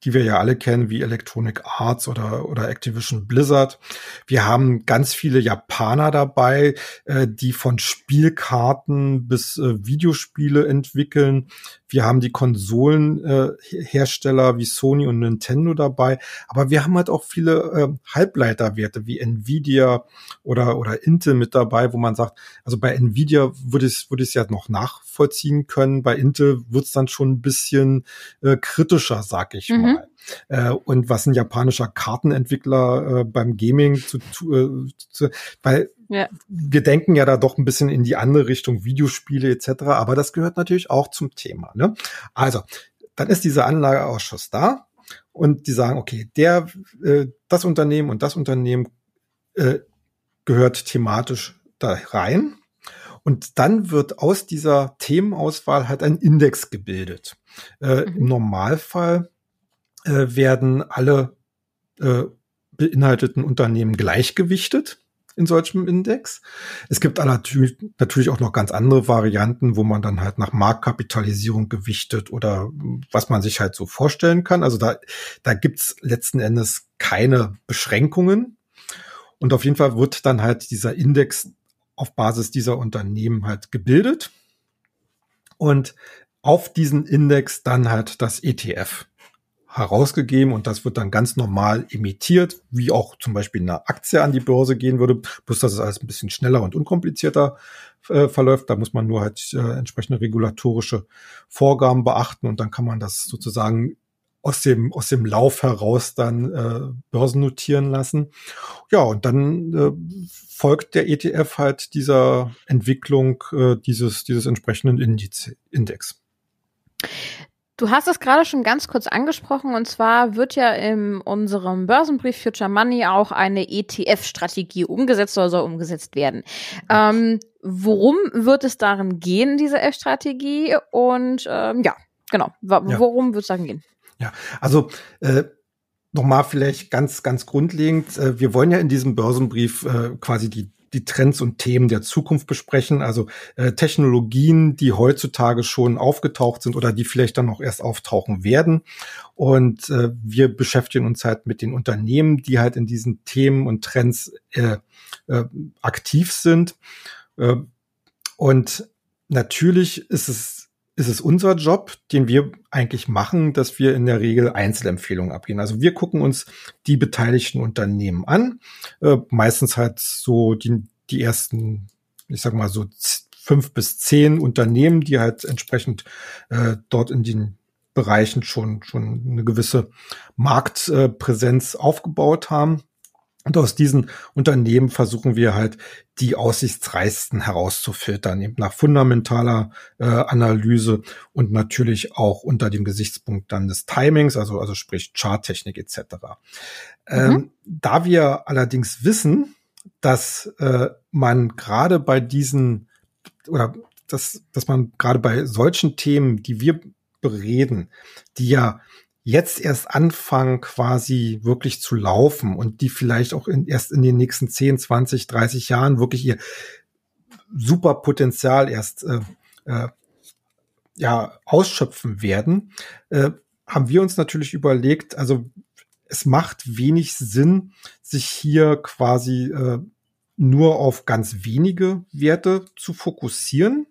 die 0.06 0.14
wir 0.14 0.22
ja 0.22 0.38
alle 0.38 0.56
kennen, 0.56 0.88
wie 0.88 1.02
Electronic 1.02 1.62
Arts 1.64 2.06
oder, 2.06 2.48
oder 2.48 2.68
Activision 2.68 3.26
Blizzard. 3.26 3.80
Wir 4.28 4.46
haben 4.46 4.86
ganz 4.86 5.12
viele 5.12 5.40
Japaner 5.40 6.12
dabei, 6.12 6.76
äh, 7.06 7.26
die 7.28 7.52
von 7.52 7.80
Spielkarten 7.80 9.26
bis 9.26 9.58
äh, 9.58 9.84
Videospiele 9.84 10.68
entwickeln. 10.68 11.48
Wir 11.88 12.04
haben 12.04 12.20
die 12.20 12.30
Konsolenhersteller 12.30 14.50
äh, 14.50 14.58
wie 14.58 14.64
Sony 14.64 15.08
und 15.08 15.18
Nintendo 15.18 15.74
dabei. 15.74 16.20
Aber 16.46 16.70
wir 16.70 16.84
haben 16.84 16.96
halt 16.96 17.10
auch 17.10 17.24
viele 17.24 17.72
äh, 17.72 17.88
Halbleiterwerte 18.14 19.06
wie 19.06 19.18
Nvidia 19.18 20.04
oder, 20.44 20.78
oder 20.78 21.04
Intel 21.04 21.34
mit 21.34 21.56
dabei, 21.56 21.92
wo 21.92 21.98
man 21.98 22.14
sagt, 22.14 22.38
also 22.64 22.78
bei 22.78 22.94
Nvidia 22.94 23.50
würde 23.64 23.86
ich 23.86 24.06
würde 24.08 24.22
ich 24.22 24.28
es 24.30 24.34
ja 24.34 24.46
noch 24.48 24.68
nachvollziehen 24.68 25.66
können. 25.66 26.04
Bei 26.04 26.14
Intel 26.14 26.62
wird 26.68 26.84
es 26.84 26.92
dann 26.92 27.08
schon 27.08 27.32
ein 27.32 27.40
bisschen 27.40 28.04
äh, 28.40 28.56
kritischer, 28.56 29.24
sag 29.24 29.54
ich 29.54 29.70
mhm. 29.70 29.82
mal. 29.82 29.95
Äh, 30.48 30.70
und 30.70 31.08
was 31.08 31.26
ein 31.26 31.34
japanischer 31.34 31.88
Kartenentwickler 31.88 33.20
äh, 33.20 33.24
beim 33.24 33.56
Gaming 33.56 33.96
zu, 33.96 34.18
zu, 34.32 34.52
äh, 34.52 34.92
zu 35.10 35.28
weil 35.62 35.90
ja. 36.08 36.28
wir 36.48 36.82
denken 36.82 37.16
ja 37.16 37.24
da 37.24 37.36
doch 37.36 37.58
ein 37.58 37.64
bisschen 37.64 37.88
in 37.88 38.02
die 38.02 38.16
andere 38.16 38.48
Richtung 38.48 38.84
Videospiele 38.84 39.50
etc. 39.50 39.84
Aber 39.84 40.14
das 40.14 40.32
gehört 40.32 40.56
natürlich 40.56 40.90
auch 40.90 41.08
zum 41.08 41.34
Thema. 41.34 41.70
Ne? 41.74 41.94
Also 42.34 42.62
dann 43.14 43.28
ist 43.28 43.44
dieser 43.44 43.66
Anlageausschuss 43.66 44.50
da 44.50 44.86
und 45.32 45.66
die 45.66 45.72
sagen, 45.72 45.98
okay, 45.98 46.30
der, 46.36 46.68
äh, 47.04 47.26
das 47.48 47.64
Unternehmen 47.64 48.10
und 48.10 48.22
das 48.22 48.36
Unternehmen 48.36 48.88
äh, 49.54 49.80
gehört 50.44 50.86
thematisch 50.86 51.60
da 51.78 51.98
rein. 52.10 52.56
Und 53.22 53.58
dann 53.58 53.90
wird 53.90 54.20
aus 54.20 54.46
dieser 54.46 54.96
Themenauswahl 54.98 55.88
halt 55.88 56.02
ein 56.04 56.16
Index 56.18 56.70
gebildet. 56.70 57.36
Äh, 57.80 58.02
mhm. 58.02 58.16
Im 58.16 58.24
Normalfall 58.26 59.30
äh, 60.06 60.36
werden 60.36 60.82
alle 60.82 61.36
äh, 62.00 62.24
beinhalteten 62.72 63.44
Unternehmen 63.44 63.96
gleichgewichtet 63.96 64.98
in 65.34 65.46
solchem 65.46 65.86
Index. 65.86 66.40
Es 66.88 67.00
gibt 67.00 67.18
natürlich, 67.18 67.76
natürlich 67.98 68.30
auch 68.30 68.40
noch 68.40 68.52
ganz 68.52 68.70
andere 68.70 69.06
Varianten, 69.06 69.76
wo 69.76 69.84
man 69.84 70.00
dann 70.00 70.20
halt 70.20 70.38
nach 70.38 70.52
Marktkapitalisierung 70.52 71.68
gewichtet 71.68 72.32
oder 72.32 72.70
was 73.12 73.28
man 73.28 73.42
sich 73.42 73.60
halt 73.60 73.74
so 73.74 73.84
vorstellen 73.86 74.44
kann. 74.44 74.62
Also 74.62 74.78
da, 74.78 74.96
da 75.42 75.52
gibt's 75.52 75.96
letzten 76.00 76.40
Endes 76.40 76.88
keine 76.98 77.58
Beschränkungen. 77.66 78.56
Und 79.38 79.52
auf 79.52 79.64
jeden 79.64 79.76
Fall 79.76 79.96
wird 79.96 80.24
dann 80.24 80.40
halt 80.40 80.70
dieser 80.70 80.94
Index 80.94 81.50
auf 81.96 82.14
Basis 82.14 82.50
dieser 82.50 82.78
Unternehmen 82.78 83.46
halt 83.46 83.70
gebildet. 83.70 84.30
Und 85.58 85.94
auf 86.40 86.72
diesen 86.72 87.06
Index 87.06 87.62
dann 87.62 87.90
halt 87.90 88.22
das 88.22 88.42
ETF 88.42 89.06
herausgegeben 89.76 90.52
und 90.52 90.66
das 90.66 90.84
wird 90.84 90.96
dann 90.96 91.10
ganz 91.10 91.36
normal 91.36 91.86
emittiert, 91.90 92.62
wie 92.70 92.90
auch 92.90 93.16
zum 93.18 93.34
Beispiel 93.34 93.60
eine 93.60 93.88
Aktie 93.88 94.22
an 94.22 94.32
die 94.32 94.40
Börse 94.40 94.76
gehen 94.76 94.98
würde, 94.98 95.20
bloß 95.44 95.58
dass 95.58 95.72
es 95.72 95.80
alles 95.80 96.00
ein 96.00 96.06
bisschen 96.06 96.30
schneller 96.30 96.62
und 96.62 96.74
unkomplizierter 96.74 97.56
äh, 98.08 98.28
verläuft. 98.28 98.70
Da 98.70 98.76
muss 98.76 98.94
man 98.94 99.06
nur 99.06 99.20
halt 99.20 99.52
äh, 99.52 99.78
entsprechende 99.78 100.20
regulatorische 100.20 101.06
Vorgaben 101.48 102.04
beachten 102.04 102.46
und 102.46 102.58
dann 102.60 102.70
kann 102.70 102.84
man 102.84 103.00
das 103.00 103.24
sozusagen 103.24 103.96
aus 104.42 104.62
dem, 104.62 104.92
aus 104.92 105.08
dem 105.08 105.26
Lauf 105.26 105.62
heraus 105.62 106.14
dann 106.14 106.54
äh, 106.54 106.80
börsennotieren 107.10 107.90
lassen. 107.90 108.30
Ja, 108.92 109.00
und 109.02 109.24
dann 109.24 109.74
äh, 109.74 109.92
folgt 110.48 110.94
der 110.94 111.08
ETF 111.08 111.58
halt 111.58 111.94
dieser 111.94 112.54
Entwicklung 112.66 113.42
äh, 113.52 113.76
dieses, 113.76 114.24
dieses 114.24 114.46
entsprechenden 114.46 115.00
Indiz, 115.00 115.54
Index. 115.70 116.22
Du 117.78 117.90
hast 117.90 118.08
es 118.08 118.20
gerade 118.20 118.46
schon 118.46 118.62
ganz 118.62 118.88
kurz 118.88 119.06
angesprochen 119.06 119.74
und 119.74 119.86
zwar 119.86 120.34
wird 120.34 120.54
ja 120.54 120.72
in 120.72 121.20
unserem 121.20 121.86
Börsenbrief 121.86 122.42
Future 122.42 122.70
Money 122.70 123.04
auch 123.04 123.32
eine 123.32 123.68
ETF-Strategie 123.68 124.86
umgesetzt 124.86 125.36
oder 125.36 125.50
soll 125.50 125.62
umgesetzt 125.62 126.16
werden. 126.16 126.42
Ähm, 126.88 127.38
worum 127.62 128.16
wird 128.32 128.64
es 128.64 128.78
darin 128.78 129.20
gehen, 129.20 129.58
diese 129.58 129.78
F-Strategie? 129.78 130.74
Und 130.90 131.46
ähm, 131.50 131.82
ja, 131.82 131.94
genau, 132.30 132.50
worum 132.62 133.28
ja. 133.28 133.34
wird 133.34 133.42
es 133.42 133.48
darin 133.48 133.66
gehen? 133.66 133.82
Ja, 134.18 134.32
also 134.62 134.88
äh, 135.20 135.44
nochmal 136.12 136.44
vielleicht 136.44 136.90
ganz, 136.90 137.22
ganz 137.22 137.44
grundlegend. 137.44 138.16
Äh, 138.16 138.40
wir 138.40 138.54
wollen 138.54 138.70
ja 138.70 138.78
in 138.78 138.88
diesem 138.88 139.14
Börsenbrief 139.14 139.84
äh, 139.84 140.16
quasi 140.18 140.48
die 140.48 140.72
die 140.92 141.04
Trends 141.04 141.40
und 141.40 141.58
Themen 141.58 141.88
der 141.88 142.02
Zukunft 142.02 142.46
besprechen, 142.46 143.02
also 143.02 143.28
äh, 143.56 143.72
Technologien, 143.72 144.76
die 144.76 144.92
heutzutage 144.92 145.62
schon 145.62 145.98
aufgetaucht 145.98 146.62
sind 146.62 146.76
oder 146.76 146.92
die 146.92 147.04
vielleicht 147.04 147.38
dann 147.38 147.46
noch 147.46 147.60
erst 147.60 147.82
auftauchen 147.82 148.44
werden. 148.44 148.82
Und 149.34 149.88
äh, 149.90 150.10
wir 150.22 150.54
beschäftigen 150.54 151.06
uns 151.06 151.24
halt 151.24 151.46
mit 151.46 151.62
den 151.62 151.74
Unternehmen, 151.74 152.38
die 152.38 152.58
halt 152.58 152.76
in 152.76 152.86
diesen 152.86 153.24
Themen 153.24 153.66
und 153.66 153.84
Trends 153.84 154.32
äh, 154.52 154.78
äh, 155.26 155.44
aktiv 155.82 156.32
sind. 156.32 156.76
Äh, 157.36 157.56
und 158.36 158.88
natürlich 159.28 160.10
ist 160.10 160.28
es 160.28 160.65
ist 160.96 161.08
es 161.08 161.20
unser 161.20 161.54
Job, 161.54 161.92
den 162.10 162.26
wir 162.26 162.50
eigentlich 162.70 163.06
machen, 163.06 163.52
dass 163.52 163.78
wir 163.78 163.94
in 163.94 164.06
der 164.06 164.20
Regel 164.20 164.52
Einzelempfehlungen 164.52 165.30
abgeben. 165.30 165.60
Also 165.60 165.80
wir 165.80 165.92
gucken 165.92 166.22
uns 166.22 166.46
die 166.86 166.96
beteiligten 166.96 167.60
Unternehmen 167.60 168.24
an, 168.26 168.60
äh, 169.02 169.18
meistens 169.28 169.76
halt 169.76 170.00
so 170.00 170.54
die, 170.54 170.84
die 171.10 171.22
ersten, 171.22 171.88
ich 172.28 172.40
sag 172.40 172.54
mal 172.54 172.70
so 172.70 172.86
fünf 173.36 173.72
bis 173.72 173.98
zehn 173.98 174.40
Unternehmen, 174.40 175.02
die 175.02 175.18
halt 175.18 175.44
entsprechend 175.44 176.04
äh, 176.48 176.76
dort 176.88 177.10
in 177.10 177.22
den 177.22 177.58
Bereichen 177.94 178.42
schon 178.42 178.82
schon 178.82 179.24
eine 179.26 179.44
gewisse 179.44 179.90
Marktpräsenz 180.36 181.76
aufgebaut 181.76 182.50
haben. 182.50 182.82
Und 183.46 183.56
aus 183.56 183.76
diesen 183.76 184.10
Unternehmen 184.34 184.88
versuchen 184.88 185.36
wir 185.36 185.54
halt 185.54 185.78
die 186.18 186.34
aussichtsreichsten 186.34 187.42
herauszufiltern, 187.42 188.42
eben 188.42 188.56
nach 188.58 188.72
fundamentaler 188.72 189.70
äh, 189.98 190.04
Analyse 190.04 191.02
und 191.32 191.52
natürlich 191.52 192.16
auch 192.16 192.42
unter 192.42 192.70
dem 192.70 192.82
Gesichtspunkt 192.84 193.52
dann 193.52 193.68
des 193.68 193.86
Timings, 193.86 194.36
also, 194.36 194.58
also 194.58 194.74
sprich 194.74 195.12
Charttechnik 195.14 195.78
etc. 195.78 195.98
Mhm. 196.18 196.26
Ähm, 197.06 197.50
da 197.64 198.04
wir 198.04 198.48
allerdings 198.48 199.04
wissen, 199.04 199.54
dass 200.00 200.52
äh, 200.58 200.88
man 201.12 201.50
gerade 201.50 202.00
bei 202.00 202.18
diesen 202.18 202.88
oder 203.46 203.74
dass, 204.08 204.42
dass 204.52 204.66
man 204.66 204.92
gerade 204.98 205.20
bei 205.20 205.44
solchen 205.44 205.94
Themen, 205.94 206.42
die 206.42 206.60
wir 206.60 206.80
bereden, 207.20 207.90
die 208.38 208.48
ja 208.48 208.80
jetzt 209.26 209.60
erst 209.60 209.90
anfangen, 209.90 210.60
quasi 210.60 211.40
wirklich 211.42 211.82
zu 211.82 211.96
laufen 211.96 212.54
und 212.54 212.80
die 212.80 212.88
vielleicht 212.88 213.34
auch 213.34 213.48
in, 213.48 213.66
erst 213.66 213.90
in 213.90 214.00
den 214.00 214.16
nächsten 214.16 214.46
10, 214.46 214.78
20, 214.78 215.26
30 215.26 215.68
Jahren 215.68 215.98
wirklich 215.98 216.24
ihr 216.24 216.38
super 217.52 217.96
Potenzial 218.02 218.70
erst 218.70 219.02
äh, 219.02 219.18
äh, 219.64 219.88
ja, 220.94 221.40
ausschöpfen 221.44 222.22
werden, 222.22 222.70
äh, 223.10 223.32
haben 223.66 223.88
wir 223.88 224.00
uns 224.00 224.16
natürlich 224.16 224.54
überlegt, 224.54 225.18
also 225.18 225.50
es 226.04 226.24
macht 226.24 226.76
wenig 226.78 227.14
Sinn, 227.14 227.72
sich 228.02 228.26
hier 228.26 228.76
quasi 228.76 229.46
äh, 229.46 229.80
nur 230.36 230.76
auf 230.76 231.04
ganz 231.04 231.44
wenige 231.44 232.04
Werte 232.12 232.64
zu 232.76 232.94
fokussieren, 232.94 233.88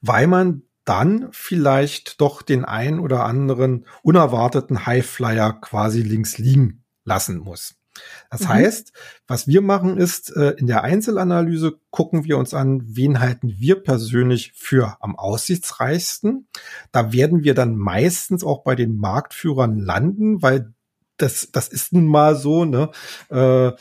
weil 0.00 0.26
man 0.26 0.64
dann 0.92 1.28
vielleicht 1.30 2.20
doch 2.20 2.42
den 2.42 2.66
ein 2.66 3.00
oder 3.00 3.24
anderen 3.24 3.86
unerwarteten 4.02 4.84
Highflyer 4.84 5.54
quasi 5.54 6.02
links 6.02 6.36
liegen 6.36 6.84
lassen 7.02 7.38
muss. 7.38 7.76
Das 8.30 8.42
mhm. 8.42 8.48
heißt, 8.48 8.92
was 9.26 9.46
wir 9.46 9.62
machen 9.62 9.96
ist, 9.96 10.36
äh, 10.36 10.50
in 10.58 10.66
der 10.66 10.84
Einzelanalyse 10.84 11.78
gucken 11.88 12.24
wir 12.24 12.36
uns 12.36 12.52
an, 12.52 12.82
wen 12.84 13.20
halten 13.20 13.54
wir 13.56 13.82
persönlich 13.82 14.52
für 14.54 14.98
am 15.00 15.18
aussichtsreichsten. 15.18 16.46
Da 16.90 17.10
werden 17.10 17.42
wir 17.42 17.54
dann 17.54 17.74
meistens 17.78 18.44
auch 18.44 18.62
bei 18.62 18.74
den 18.74 18.98
Marktführern 18.98 19.78
landen, 19.78 20.42
weil 20.42 20.74
das, 21.16 21.48
das 21.52 21.68
ist 21.68 21.94
nun 21.94 22.04
mal 22.04 22.36
so, 22.36 22.66
ne? 22.66 22.90
Äh, 23.30 23.72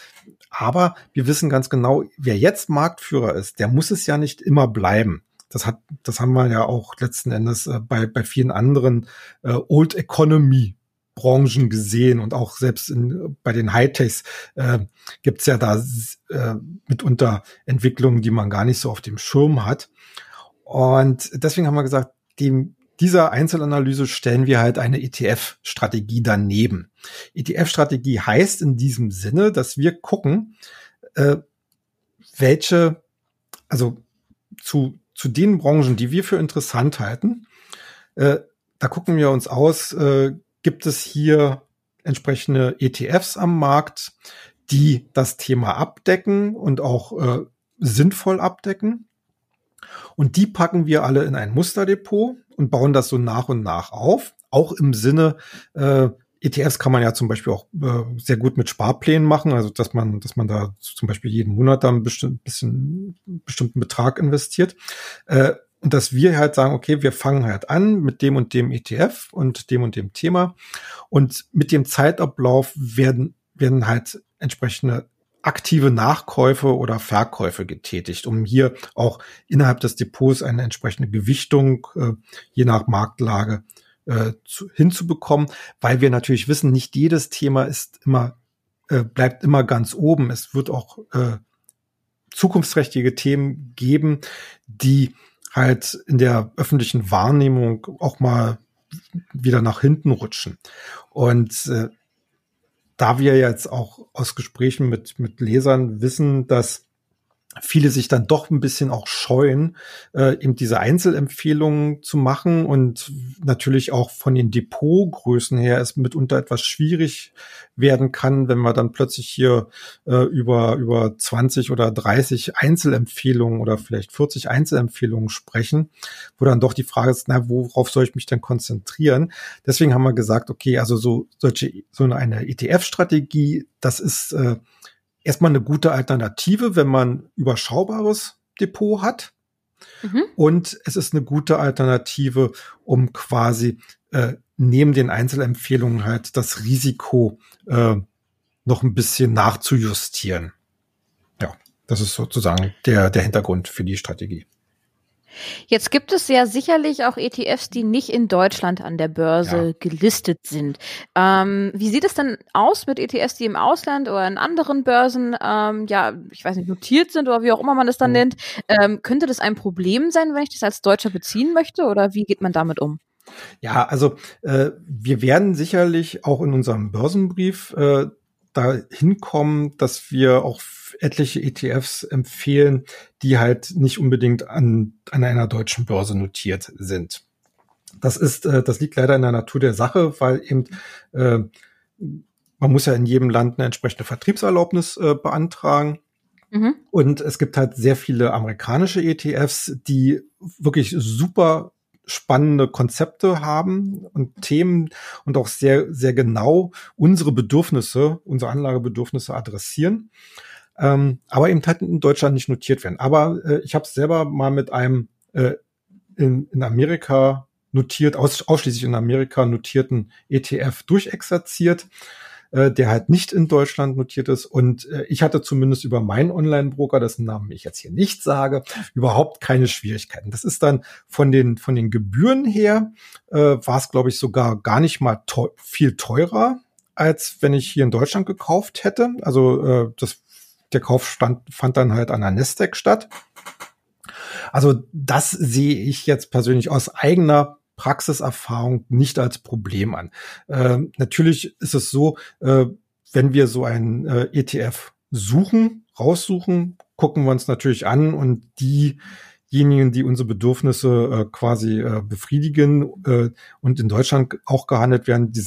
aber 0.49 0.95
wir 1.11 1.27
wissen 1.27 1.49
ganz 1.49 1.69
genau, 1.69 2.05
wer 2.17 2.37
jetzt 2.37 2.69
Marktführer 2.69 3.35
ist, 3.35 3.59
der 3.59 3.67
muss 3.67 3.91
es 3.91 4.05
ja 4.05 4.17
nicht 4.17 4.41
immer 4.41 4.69
bleiben 4.69 5.25
das 5.51 5.65
hat, 5.65 5.79
das 6.03 6.19
haben 6.19 6.33
wir 6.33 6.47
ja 6.47 6.63
auch 6.63 6.95
letzten 6.99 7.31
Endes 7.31 7.67
äh, 7.67 7.79
bei, 7.79 8.07
bei 8.07 8.23
vielen 8.23 8.51
anderen 8.51 9.07
äh, 9.43 9.57
Old 9.67 9.95
Economy 9.95 10.75
Branchen 11.13 11.69
gesehen 11.69 12.19
und 12.19 12.33
auch 12.33 12.57
selbst 12.57 12.89
in, 12.89 13.37
bei 13.43 13.53
den 13.53 13.73
Hightechs 13.73 14.23
äh, 14.55 14.79
gibt 15.21 15.41
es 15.41 15.45
ja 15.45 15.57
da 15.57 15.83
äh, 16.29 16.55
mitunter 16.87 17.43
Entwicklungen, 17.65 18.21
die 18.21 18.31
man 18.31 18.49
gar 18.49 18.65
nicht 18.65 18.79
so 18.79 18.89
auf 18.89 19.01
dem 19.01 19.17
Schirm 19.17 19.65
hat. 19.65 19.89
Und 20.63 21.29
deswegen 21.33 21.67
haben 21.67 21.75
wir 21.75 21.83
gesagt, 21.83 22.13
dem, 22.39 22.75
dieser 22.99 23.31
Einzelanalyse 23.31 24.07
stellen 24.07 24.45
wir 24.45 24.59
halt 24.59 24.77
eine 24.77 25.01
ETF-Strategie 25.01 26.23
daneben. 26.23 26.91
ETF-Strategie 27.33 28.21
heißt 28.21 28.61
in 28.61 28.77
diesem 28.77 29.11
Sinne, 29.11 29.51
dass 29.51 29.77
wir 29.77 29.99
gucken, 29.99 30.55
äh, 31.15 31.37
welche, 32.37 33.03
also 33.67 33.97
zu 34.61 35.00
zu 35.21 35.27
den 35.27 35.59
Branchen, 35.59 35.95
die 35.95 36.09
wir 36.09 36.23
für 36.23 36.37
interessant 36.37 36.99
halten, 36.99 37.45
äh, 38.15 38.39
da 38.79 38.87
gucken 38.87 39.17
wir 39.17 39.29
uns 39.29 39.47
aus, 39.47 39.93
äh, 39.93 40.31
gibt 40.63 40.87
es 40.87 41.01
hier 41.01 41.61
entsprechende 42.03 42.77
ETFs 42.79 43.37
am 43.37 43.59
Markt, 43.59 44.13
die 44.71 45.07
das 45.13 45.37
Thema 45.37 45.77
abdecken 45.77 46.55
und 46.55 46.81
auch 46.81 47.11
äh, 47.21 47.45
sinnvoll 47.77 48.39
abdecken. 48.39 49.09
Und 50.15 50.37
die 50.37 50.47
packen 50.47 50.87
wir 50.87 51.03
alle 51.03 51.23
in 51.25 51.35
ein 51.35 51.53
Musterdepot 51.53 52.37
und 52.57 52.71
bauen 52.71 52.91
das 52.91 53.07
so 53.07 53.19
nach 53.19 53.47
und 53.47 53.61
nach 53.61 53.91
auf, 53.91 54.33
auch 54.49 54.71
im 54.71 54.95
Sinne 54.95 55.37
äh, 55.75 56.09
ETFs 56.41 56.79
kann 56.79 56.91
man 56.91 57.03
ja 57.03 57.13
zum 57.13 57.27
Beispiel 57.27 57.53
auch 57.53 57.67
äh, 57.81 58.03
sehr 58.17 58.37
gut 58.37 58.57
mit 58.57 58.67
Sparplänen 58.67 59.27
machen, 59.27 59.53
also 59.53 59.69
dass 59.69 59.93
man, 59.93 60.19
dass 60.19 60.35
man 60.35 60.47
da 60.47 60.75
zum 60.79 61.07
Beispiel 61.07 61.31
jeden 61.31 61.53
Monat 61.53 61.83
dann 61.83 62.03
bestimmt 62.03 62.43
bisschen 62.43 63.15
bestimmten 63.45 63.79
Betrag 63.79 64.17
investiert. 64.17 64.75
Äh, 65.27 65.53
und 65.81 65.93
dass 65.93 66.13
wir 66.13 66.37
halt 66.37 66.55
sagen, 66.55 66.73
okay, 66.73 67.01
wir 67.01 67.11
fangen 67.11 67.45
halt 67.45 67.69
an 67.69 68.01
mit 68.01 68.21
dem 68.21 68.35
und 68.35 68.53
dem 68.53 68.71
ETF 68.71 69.29
und 69.31 69.71
dem 69.71 69.81
und 69.83 69.95
dem 69.95 70.13
Thema. 70.13 70.55
Und 71.09 71.45
mit 71.53 71.71
dem 71.71 71.85
Zeitablauf 71.85 72.73
werden, 72.75 73.35
werden 73.55 73.87
halt 73.87 74.21
entsprechende 74.37 75.09
aktive 75.41 75.89
Nachkäufe 75.89 76.75
oder 76.75 76.99
Verkäufe 76.99 77.65
getätigt, 77.65 78.27
um 78.27 78.45
hier 78.45 78.75
auch 78.93 79.19
innerhalb 79.47 79.79
des 79.79 79.95
Depots 79.95 80.43
eine 80.43 80.61
entsprechende 80.61 81.09
Gewichtung 81.09 81.87
äh, 81.95 82.11
je 82.53 82.65
nach 82.65 82.85
Marktlage 82.87 83.63
äh, 84.11 84.33
zu, 84.43 84.69
hinzubekommen, 84.73 85.47
weil 85.79 86.01
wir 86.01 86.09
natürlich 86.09 86.49
wissen, 86.49 86.71
nicht 86.71 86.95
jedes 86.97 87.29
Thema 87.29 87.63
ist 87.63 88.01
immer, 88.05 88.37
äh, 88.89 89.03
bleibt 89.03 89.43
immer 89.43 89.63
ganz 89.63 89.93
oben. 89.93 90.29
Es 90.29 90.53
wird 90.53 90.69
auch 90.69 90.99
äh, 91.13 91.37
zukunftsträchtige 92.31 93.15
Themen 93.15 93.73
geben, 93.77 94.19
die 94.67 95.15
halt 95.53 95.97
in 96.07 96.17
der 96.17 96.51
öffentlichen 96.57 97.09
Wahrnehmung 97.09 97.87
auch 97.99 98.19
mal 98.19 98.57
wieder 99.31 99.61
nach 99.61 99.79
hinten 99.79 100.11
rutschen. 100.11 100.57
Und 101.09 101.65
äh, 101.67 101.87
da 102.97 103.17
wir 103.17 103.37
jetzt 103.37 103.67
auch 103.71 104.07
aus 104.11 104.35
Gesprächen 104.35 104.89
mit, 104.89 105.19
mit 105.19 105.39
Lesern 105.39 106.01
wissen, 106.01 106.47
dass 106.47 106.85
viele 107.59 107.89
sich 107.89 108.07
dann 108.07 108.27
doch 108.27 108.49
ein 108.49 108.61
bisschen 108.61 108.91
auch 108.91 109.07
scheuen, 109.07 109.75
äh, 110.13 110.41
eben 110.41 110.55
diese 110.55 110.79
Einzelempfehlungen 110.79 112.01
zu 112.01 112.17
machen 112.17 112.65
und 112.65 113.11
natürlich 113.43 113.91
auch 113.91 114.09
von 114.09 114.35
den 114.35 114.51
Depotgrößen 114.51 115.57
her 115.57 115.79
es 115.79 115.97
mitunter 115.97 116.37
etwas 116.37 116.61
schwierig 116.61 117.33
werden 117.75 118.11
kann, 118.11 118.47
wenn 118.47 118.59
wir 118.59 118.73
dann 118.73 118.91
plötzlich 118.91 119.27
hier 119.27 119.67
äh, 120.05 120.23
über, 120.23 120.75
über 120.75 121.17
20 121.17 121.71
oder 121.71 121.91
30 121.91 122.57
Einzelempfehlungen 122.57 123.59
oder 123.59 123.77
vielleicht 123.77 124.13
40 124.13 124.49
Einzelempfehlungen 124.49 125.29
sprechen, 125.29 125.89
wo 126.37 126.45
dann 126.45 126.61
doch 126.61 126.73
die 126.73 126.83
Frage 126.83 127.11
ist, 127.11 127.27
na, 127.27 127.49
worauf 127.49 127.89
soll 127.89 128.05
ich 128.05 128.15
mich 128.15 128.25
denn 128.25 128.39
konzentrieren? 128.39 129.33
Deswegen 129.65 129.93
haben 129.93 130.03
wir 130.03 130.13
gesagt, 130.13 130.49
okay, 130.49 130.77
also 130.77 130.95
so 130.95 131.27
solche, 131.37 131.83
so 131.91 132.05
eine 132.05 132.47
ETF-Strategie, 132.47 133.67
das 133.81 133.99
ist 133.99 134.31
äh, 134.33 134.55
erstmal 135.23 135.51
eine 135.51 135.61
gute 135.61 135.91
Alternative, 135.91 136.75
wenn 136.75 136.87
man 136.87 137.29
überschaubares 137.35 138.37
Depot 138.59 139.01
hat. 139.01 139.33
Mhm. 140.03 140.23
Und 140.35 140.79
es 140.85 140.95
ist 140.95 141.13
eine 141.13 141.23
gute 141.23 141.57
Alternative, 141.59 142.51
um 142.83 143.13
quasi 143.13 143.79
äh, 144.11 144.35
neben 144.57 144.93
den 144.93 145.09
Einzelempfehlungen 145.09 146.05
halt 146.05 146.37
das 146.37 146.63
Risiko 146.63 147.39
äh, 147.67 147.95
noch 148.63 148.83
ein 148.83 148.93
bisschen 148.93 149.33
nachzujustieren. 149.33 150.53
Ja, 151.41 151.55
das 151.87 152.01
ist 152.01 152.13
sozusagen 152.13 152.75
der, 152.85 153.09
der 153.09 153.23
Hintergrund 153.23 153.67
für 153.67 153.83
die 153.83 153.97
Strategie. 153.97 154.45
Jetzt 155.67 155.91
gibt 155.91 156.11
es 156.11 156.27
ja 156.27 156.45
sicherlich 156.45 157.05
auch 157.05 157.17
ETFs, 157.17 157.69
die 157.69 157.83
nicht 157.83 158.09
in 158.09 158.27
Deutschland 158.27 158.81
an 158.81 158.97
der 158.97 159.07
Börse 159.07 159.67
ja. 159.67 159.73
gelistet 159.79 160.39
sind. 160.45 160.77
Ähm, 161.15 161.71
wie 161.73 161.89
sieht 161.89 162.03
es 162.03 162.13
denn 162.13 162.37
aus 162.53 162.87
mit 162.87 162.99
ETFs, 162.99 163.35
die 163.35 163.45
im 163.45 163.55
Ausland 163.55 164.09
oder 164.09 164.27
in 164.27 164.37
anderen 164.37 164.83
Börsen, 164.83 165.35
ähm, 165.41 165.85
ja, 165.87 166.13
ich 166.31 166.43
weiß 166.43 166.57
nicht, 166.57 166.69
notiert 166.69 167.11
sind 167.11 167.27
oder 167.27 167.41
wie 167.43 167.51
auch 167.51 167.59
immer 167.59 167.75
man 167.75 167.87
es 167.87 167.97
dann 167.97 168.11
mhm. 168.11 168.17
nennt? 168.17 168.35
Ähm, 168.67 169.01
könnte 169.01 169.25
das 169.25 169.39
ein 169.39 169.55
Problem 169.55 170.11
sein, 170.11 170.33
wenn 170.33 170.43
ich 170.43 170.49
das 170.49 170.63
als 170.63 170.81
Deutscher 170.81 171.09
beziehen 171.09 171.53
möchte 171.53 171.83
oder 171.83 172.13
wie 172.13 172.23
geht 172.23 172.41
man 172.41 172.51
damit 172.51 172.79
um? 172.79 172.99
Ja, 173.61 173.85
also 173.85 174.15
äh, 174.41 174.71
wir 174.85 175.21
werden 175.21 175.55
sicherlich 175.55 176.25
auch 176.25 176.41
in 176.41 176.53
unserem 176.53 176.91
Börsenbrief 176.91 177.73
äh, 177.77 178.07
da 178.53 178.79
hinkommen, 178.91 179.77
dass 179.77 180.11
wir 180.11 180.43
auch 180.43 180.61
etliche 180.99 181.41
ETFs 181.41 182.03
empfehlen, 182.03 182.85
die 183.21 183.37
halt 183.37 183.73
nicht 183.75 183.97
unbedingt 183.97 184.47
an, 184.47 184.93
an 185.09 185.23
einer 185.23 185.47
deutschen 185.47 185.85
Börse 185.85 186.17
notiert 186.17 186.71
sind. 186.77 187.23
Das 187.99 188.17
ist, 188.17 188.45
äh, 188.45 188.63
das 188.63 188.79
liegt 188.79 188.95
leider 188.95 189.15
in 189.15 189.21
der 189.21 189.31
Natur 189.31 189.59
der 189.59 189.73
Sache, 189.73 190.19
weil 190.19 190.41
eben 190.43 190.65
äh, 191.13 191.39
man 192.61 192.71
muss 192.71 192.85
ja 192.85 192.93
in 192.93 193.05
jedem 193.05 193.29
Land 193.29 193.57
eine 193.57 193.65
entsprechende 193.65 194.03
Vertriebserlaubnis 194.03 194.97
äh, 194.97 195.15
beantragen. 195.15 195.99
Mhm. 196.51 196.75
Und 196.91 197.21
es 197.21 197.39
gibt 197.39 197.57
halt 197.57 197.75
sehr 197.75 197.95
viele 197.95 198.33
amerikanische 198.33 199.01
ETFs, 199.01 199.77
die 199.87 200.21
wirklich 200.59 200.93
super 200.97 201.73
spannende 202.05 202.67
Konzepte 202.67 203.41
haben 203.41 204.05
und 204.13 204.41
Themen 204.41 204.89
und 205.25 205.37
auch 205.37 205.47
sehr, 205.47 205.93
sehr 205.93 206.13
genau 206.13 206.71
unsere 206.95 207.31
Bedürfnisse, 207.31 208.19
unsere 208.25 208.51
Anlagebedürfnisse 208.51 209.33
adressieren. 209.33 210.09
Ähm, 210.77 211.19
aber 211.27 211.49
eben 211.49 211.61
halt 211.65 211.81
in 211.81 211.99
Deutschland 211.99 212.33
nicht 212.33 212.49
notiert 212.49 212.83
werden. 212.83 212.99
Aber 212.99 213.39
äh, 213.45 213.61
ich 213.63 213.75
habe 213.75 213.85
es 213.85 213.93
selber 213.93 214.25
mal 214.25 214.51
mit 214.51 214.73
einem 214.73 215.09
äh, 215.33 215.53
in, 216.15 216.47
in 216.51 216.63
Amerika 216.63 217.47
notiert, 217.71 218.15
aus, 218.15 218.47
ausschließlich 218.47 218.83
in 218.83 218.95
Amerika 218.95 219.45
notierten 219.45 220.11
ETF 220.29 220.83
durchexerziert 220.83 221.87
äh, 222.51 222.71
der 222.71 222.89
halt 222.89 223.09
nicht 223.09 223.31
in 223.31 223.47
Deutschland 223.47 223.97
notiert 223.97 224.27
ist. 224.27 224.45
Und 224.45 224.85
äh, 224.89 225.05
ich 225.05 225.23
hatte 225.23 225.41
zumindest 225.41 225.85
über 225.85 226.01
meinen 226.01 226.31
Online-Broker, 226.31 226.99
dessen 226.99 227.25
Namen 227.25 227.51
ich 227.51 227.63
jetzt 227.63 227.79
hier 227.79 227.91
nicht 227.91 228.23
sage, 228.23 228.63
überhaupt 228.93 229.41
keine 229.41 229.67
Schwierigkeiten. 229.67 230.31
Das 230.31 230.43
ist 230.43 230.61
dann 230.61 230.83
von 231.07 231.31
den, 231.31 231.57
von 231.57 231.75
den 231.75 231.89
Gebühren 231.89 232.45
her, 232.45 232.91
äh, 233.31 233.37
war 233.37 233.77
es, 233.77 233.89
glaube 233.89 234.09
ich, 234.09 234.19
sogar 234.19 234.61
gar 234.61 234.79
nicht 234.79 234.99
mal 234.99 235.23
teu 235.25 235.47
viel 235.57 235.95
teurer, 235.95 236.59
als 236.93 237.37
wenn 237.39 237.53
ich 237.53 237.71
hier 237.71 237.83
in 237.83 237.91
Deutschland 237.91 238.25
gekauft 238.25 238.83
hätte. 238.83 239.13
Also 239.21 239.65
äh, 239.65 239.91
das, 239.97 240.23
der 240.73 240.81
Kauf 240.81 241.09
stand, 241.09 241.41
fand 241.53 241.77
dann 241.77 241.93
halt 241.93 242.11
an 242.11 242.21
der 242.21 242.31
Nasdaq 242.31 242.75
statt. 242.75 243.07
Also 244.51 244.83
das 244.91 245.31
sehe 245.31 245.75
ich 245.75 246.05
jetzt 246.05 246.31
persönlich 246.31 246.69
aus 246.69 246.89
eigener 246.93 247.59
Praxiserfahrung 247.81 248.85
nicht 248.89 249.17
als 249.17 249.39
Problem 249.39 249.95
an. 249.95 250.11
Äh, 250.47 250.77
natürlich 250.99 251.59
ist 251.59 251.73
es 251.73 251.89
so, 251.89 252.15
äh, 252.39 252.65
wenn 253.11 253.33
wir 253.33 253.47
so 253.47 253.65
ein 253.65 254.05
äh, 254.05 254.29
ETF 254.33 254.93
suchen, 255.09 255.87
raussuchen, 255.99 256.77
gucken 256.95 257.23
wir 257.23 257.31
uns 257.31 257.47
natürlich 257.47 257.87
an 257.87 258.13
und 258.13 258.45
diejenigen, 258.59 259.91
die 259.91 260.03
unsere 260.03 260.27
Bedürfnisse 260.27 261.09
äh, 261.11 261.25
quasi 261.31 261.81
äh, 261.81 262.03
befriedigen 262.03 263.03
äh, 263.03 263.31
und 263.61 263.79
in 263.79 263.89
Deutschland 263.89 264.37
auch 264.45 264.67
gehandelt 264.67 265.07
werden, 265.07 265.31
die 265.31 265.43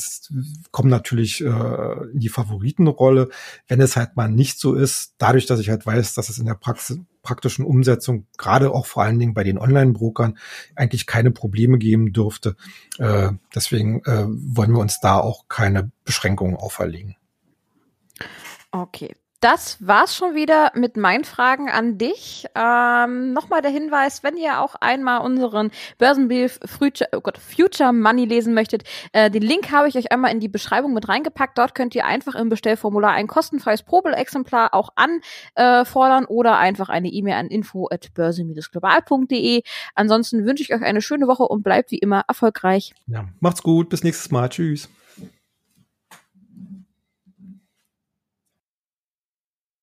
kommen 0.72 0.90
natürlich 0.90 1.40
äh, 1.40 2.10
in 2.12 2.18
die 2.18 2.30
Favoritenrolle. 2.30 3.28
Wenn 3.68 3.80
es 3.80 3.94
halt 3.94 4.16
mal 4.16 4.28
nicht 4.28 4.58
so 4.58 4.74
ist, 4.74 5.14
dadurch, 5.18 5.46
dass 5.46 5.60
ich 5.60 5.70
halt 5.70 5.86
weiß, 5.86 6.14
dass 6.14 6.30
es 6.30 6.38
in 6.38 6.46
der 6.46 6.54
Praxis 6.54 6.98
praktischen 7.24 7.64
Umsetzung, 7.64 8.28
gerade 8.38 8.70
auch 8.70 8.86
vor 8.86 9.02
allen 9.02 9.18
Dingen 9.18 9.34
bei 9.34 9.42
den 9.42 9.58
Online-Brokern, 9.58 10.38
eigentlich 10.76 11.06
keine 11.06 11.32
Probleme 11.32 11.78
geben 11.78 12.12
dürfte. 12.12 12.54
Äh, 12.98 13.32
deswegen 13.52 14.04
äh, 14.04 14.26
wollen 14.28 14.70
wir 14.70 14.78
uns 14.78 15.00
da 15.00 15.18
auch 15.18 15.48
keine 15.48 15.90
Beschränkungen 16.04 16.54
auferlegen. 16.56 17.16
Okay, 18.70 19.14
das 19.44 19.76
war's 19.86 20.16
schon 20.16 20.34
wieder 20.34 20.72
mit 20.74 20.96
meinen 20.96 21.24
Fragen 21.24 21.68
an 21.68 21.98
dich. 21.98 22.46
Ähm, 22.54 23.34
Nochmal 23.34 23.60
der 23.60 23.70
Hinweis, 23.70 24.22
wenn 24.22 24.38
ihr 24.38 24.58
auch 24.62 24.74
einmal 24.76 25.20
unseren 25.20 25.70
Börsenbrief 25.98 26.58
Future, 26.64 27.10
oh 27.14 27.20
Gott, 27.20 27.36
Future 27.36 27.92
Money 27.92 28.24
lesen 28.24 28.54
möchtet, 28.54 28.84
äh, 29.12 29.30
den 29.30 29.42
Link 29.42 29.70
habe 29.70 29.86
ich 29.86 29.96
euch 29.96 30.10
einmal 30.10 30.32
in 30.32 30.40
die 30.40 30.48
Beschreibung 30.48 30.94
mit 30.94 31.10
reingepackt. 31.10 31.58
Dort 31.58 31.74
könnt 31.74 31.94
ihr 31.94 32.06
einfach 32.06 32.34
im 32.36 32.48
Bestellformular 32.48 33.12
ein 33.12 33.26
kostenfreies 33.26 33.82
Probeexemplar 33.82 34.72
auch 34.72 34.94
anfordern 34.96 36.24
oder 36.24 36.56
einfach 36.56 36.88
eine 36.88 37.08
E-Mail 37.08 37.34
an 37.34 37.48
info 37.48 37.88
at 37.90 38.14
börse-global.de. 38.14 39.62
Ansonsten 39.94 40.46
wünsche 40.46 40.62
ich 40.62 40.72
euch 40.72 40.82
eine 40.82 41.02
schöne 41.02 41.26
Woche 41.26 41.42
und 41.42 41.62
bleibt 41.62 41.90
wie 41.90 41.98
immer 41.98 42.24
erfolgreich. 42.28 42.94
Ja, 43.08 43.26
macht's 43.40 43.62
gut, 43.62 43.90
bis 43.90 44.04
nächstes 44.04 44.30
Mal. 44.30 44.48
Tschüss. 44.48 44.88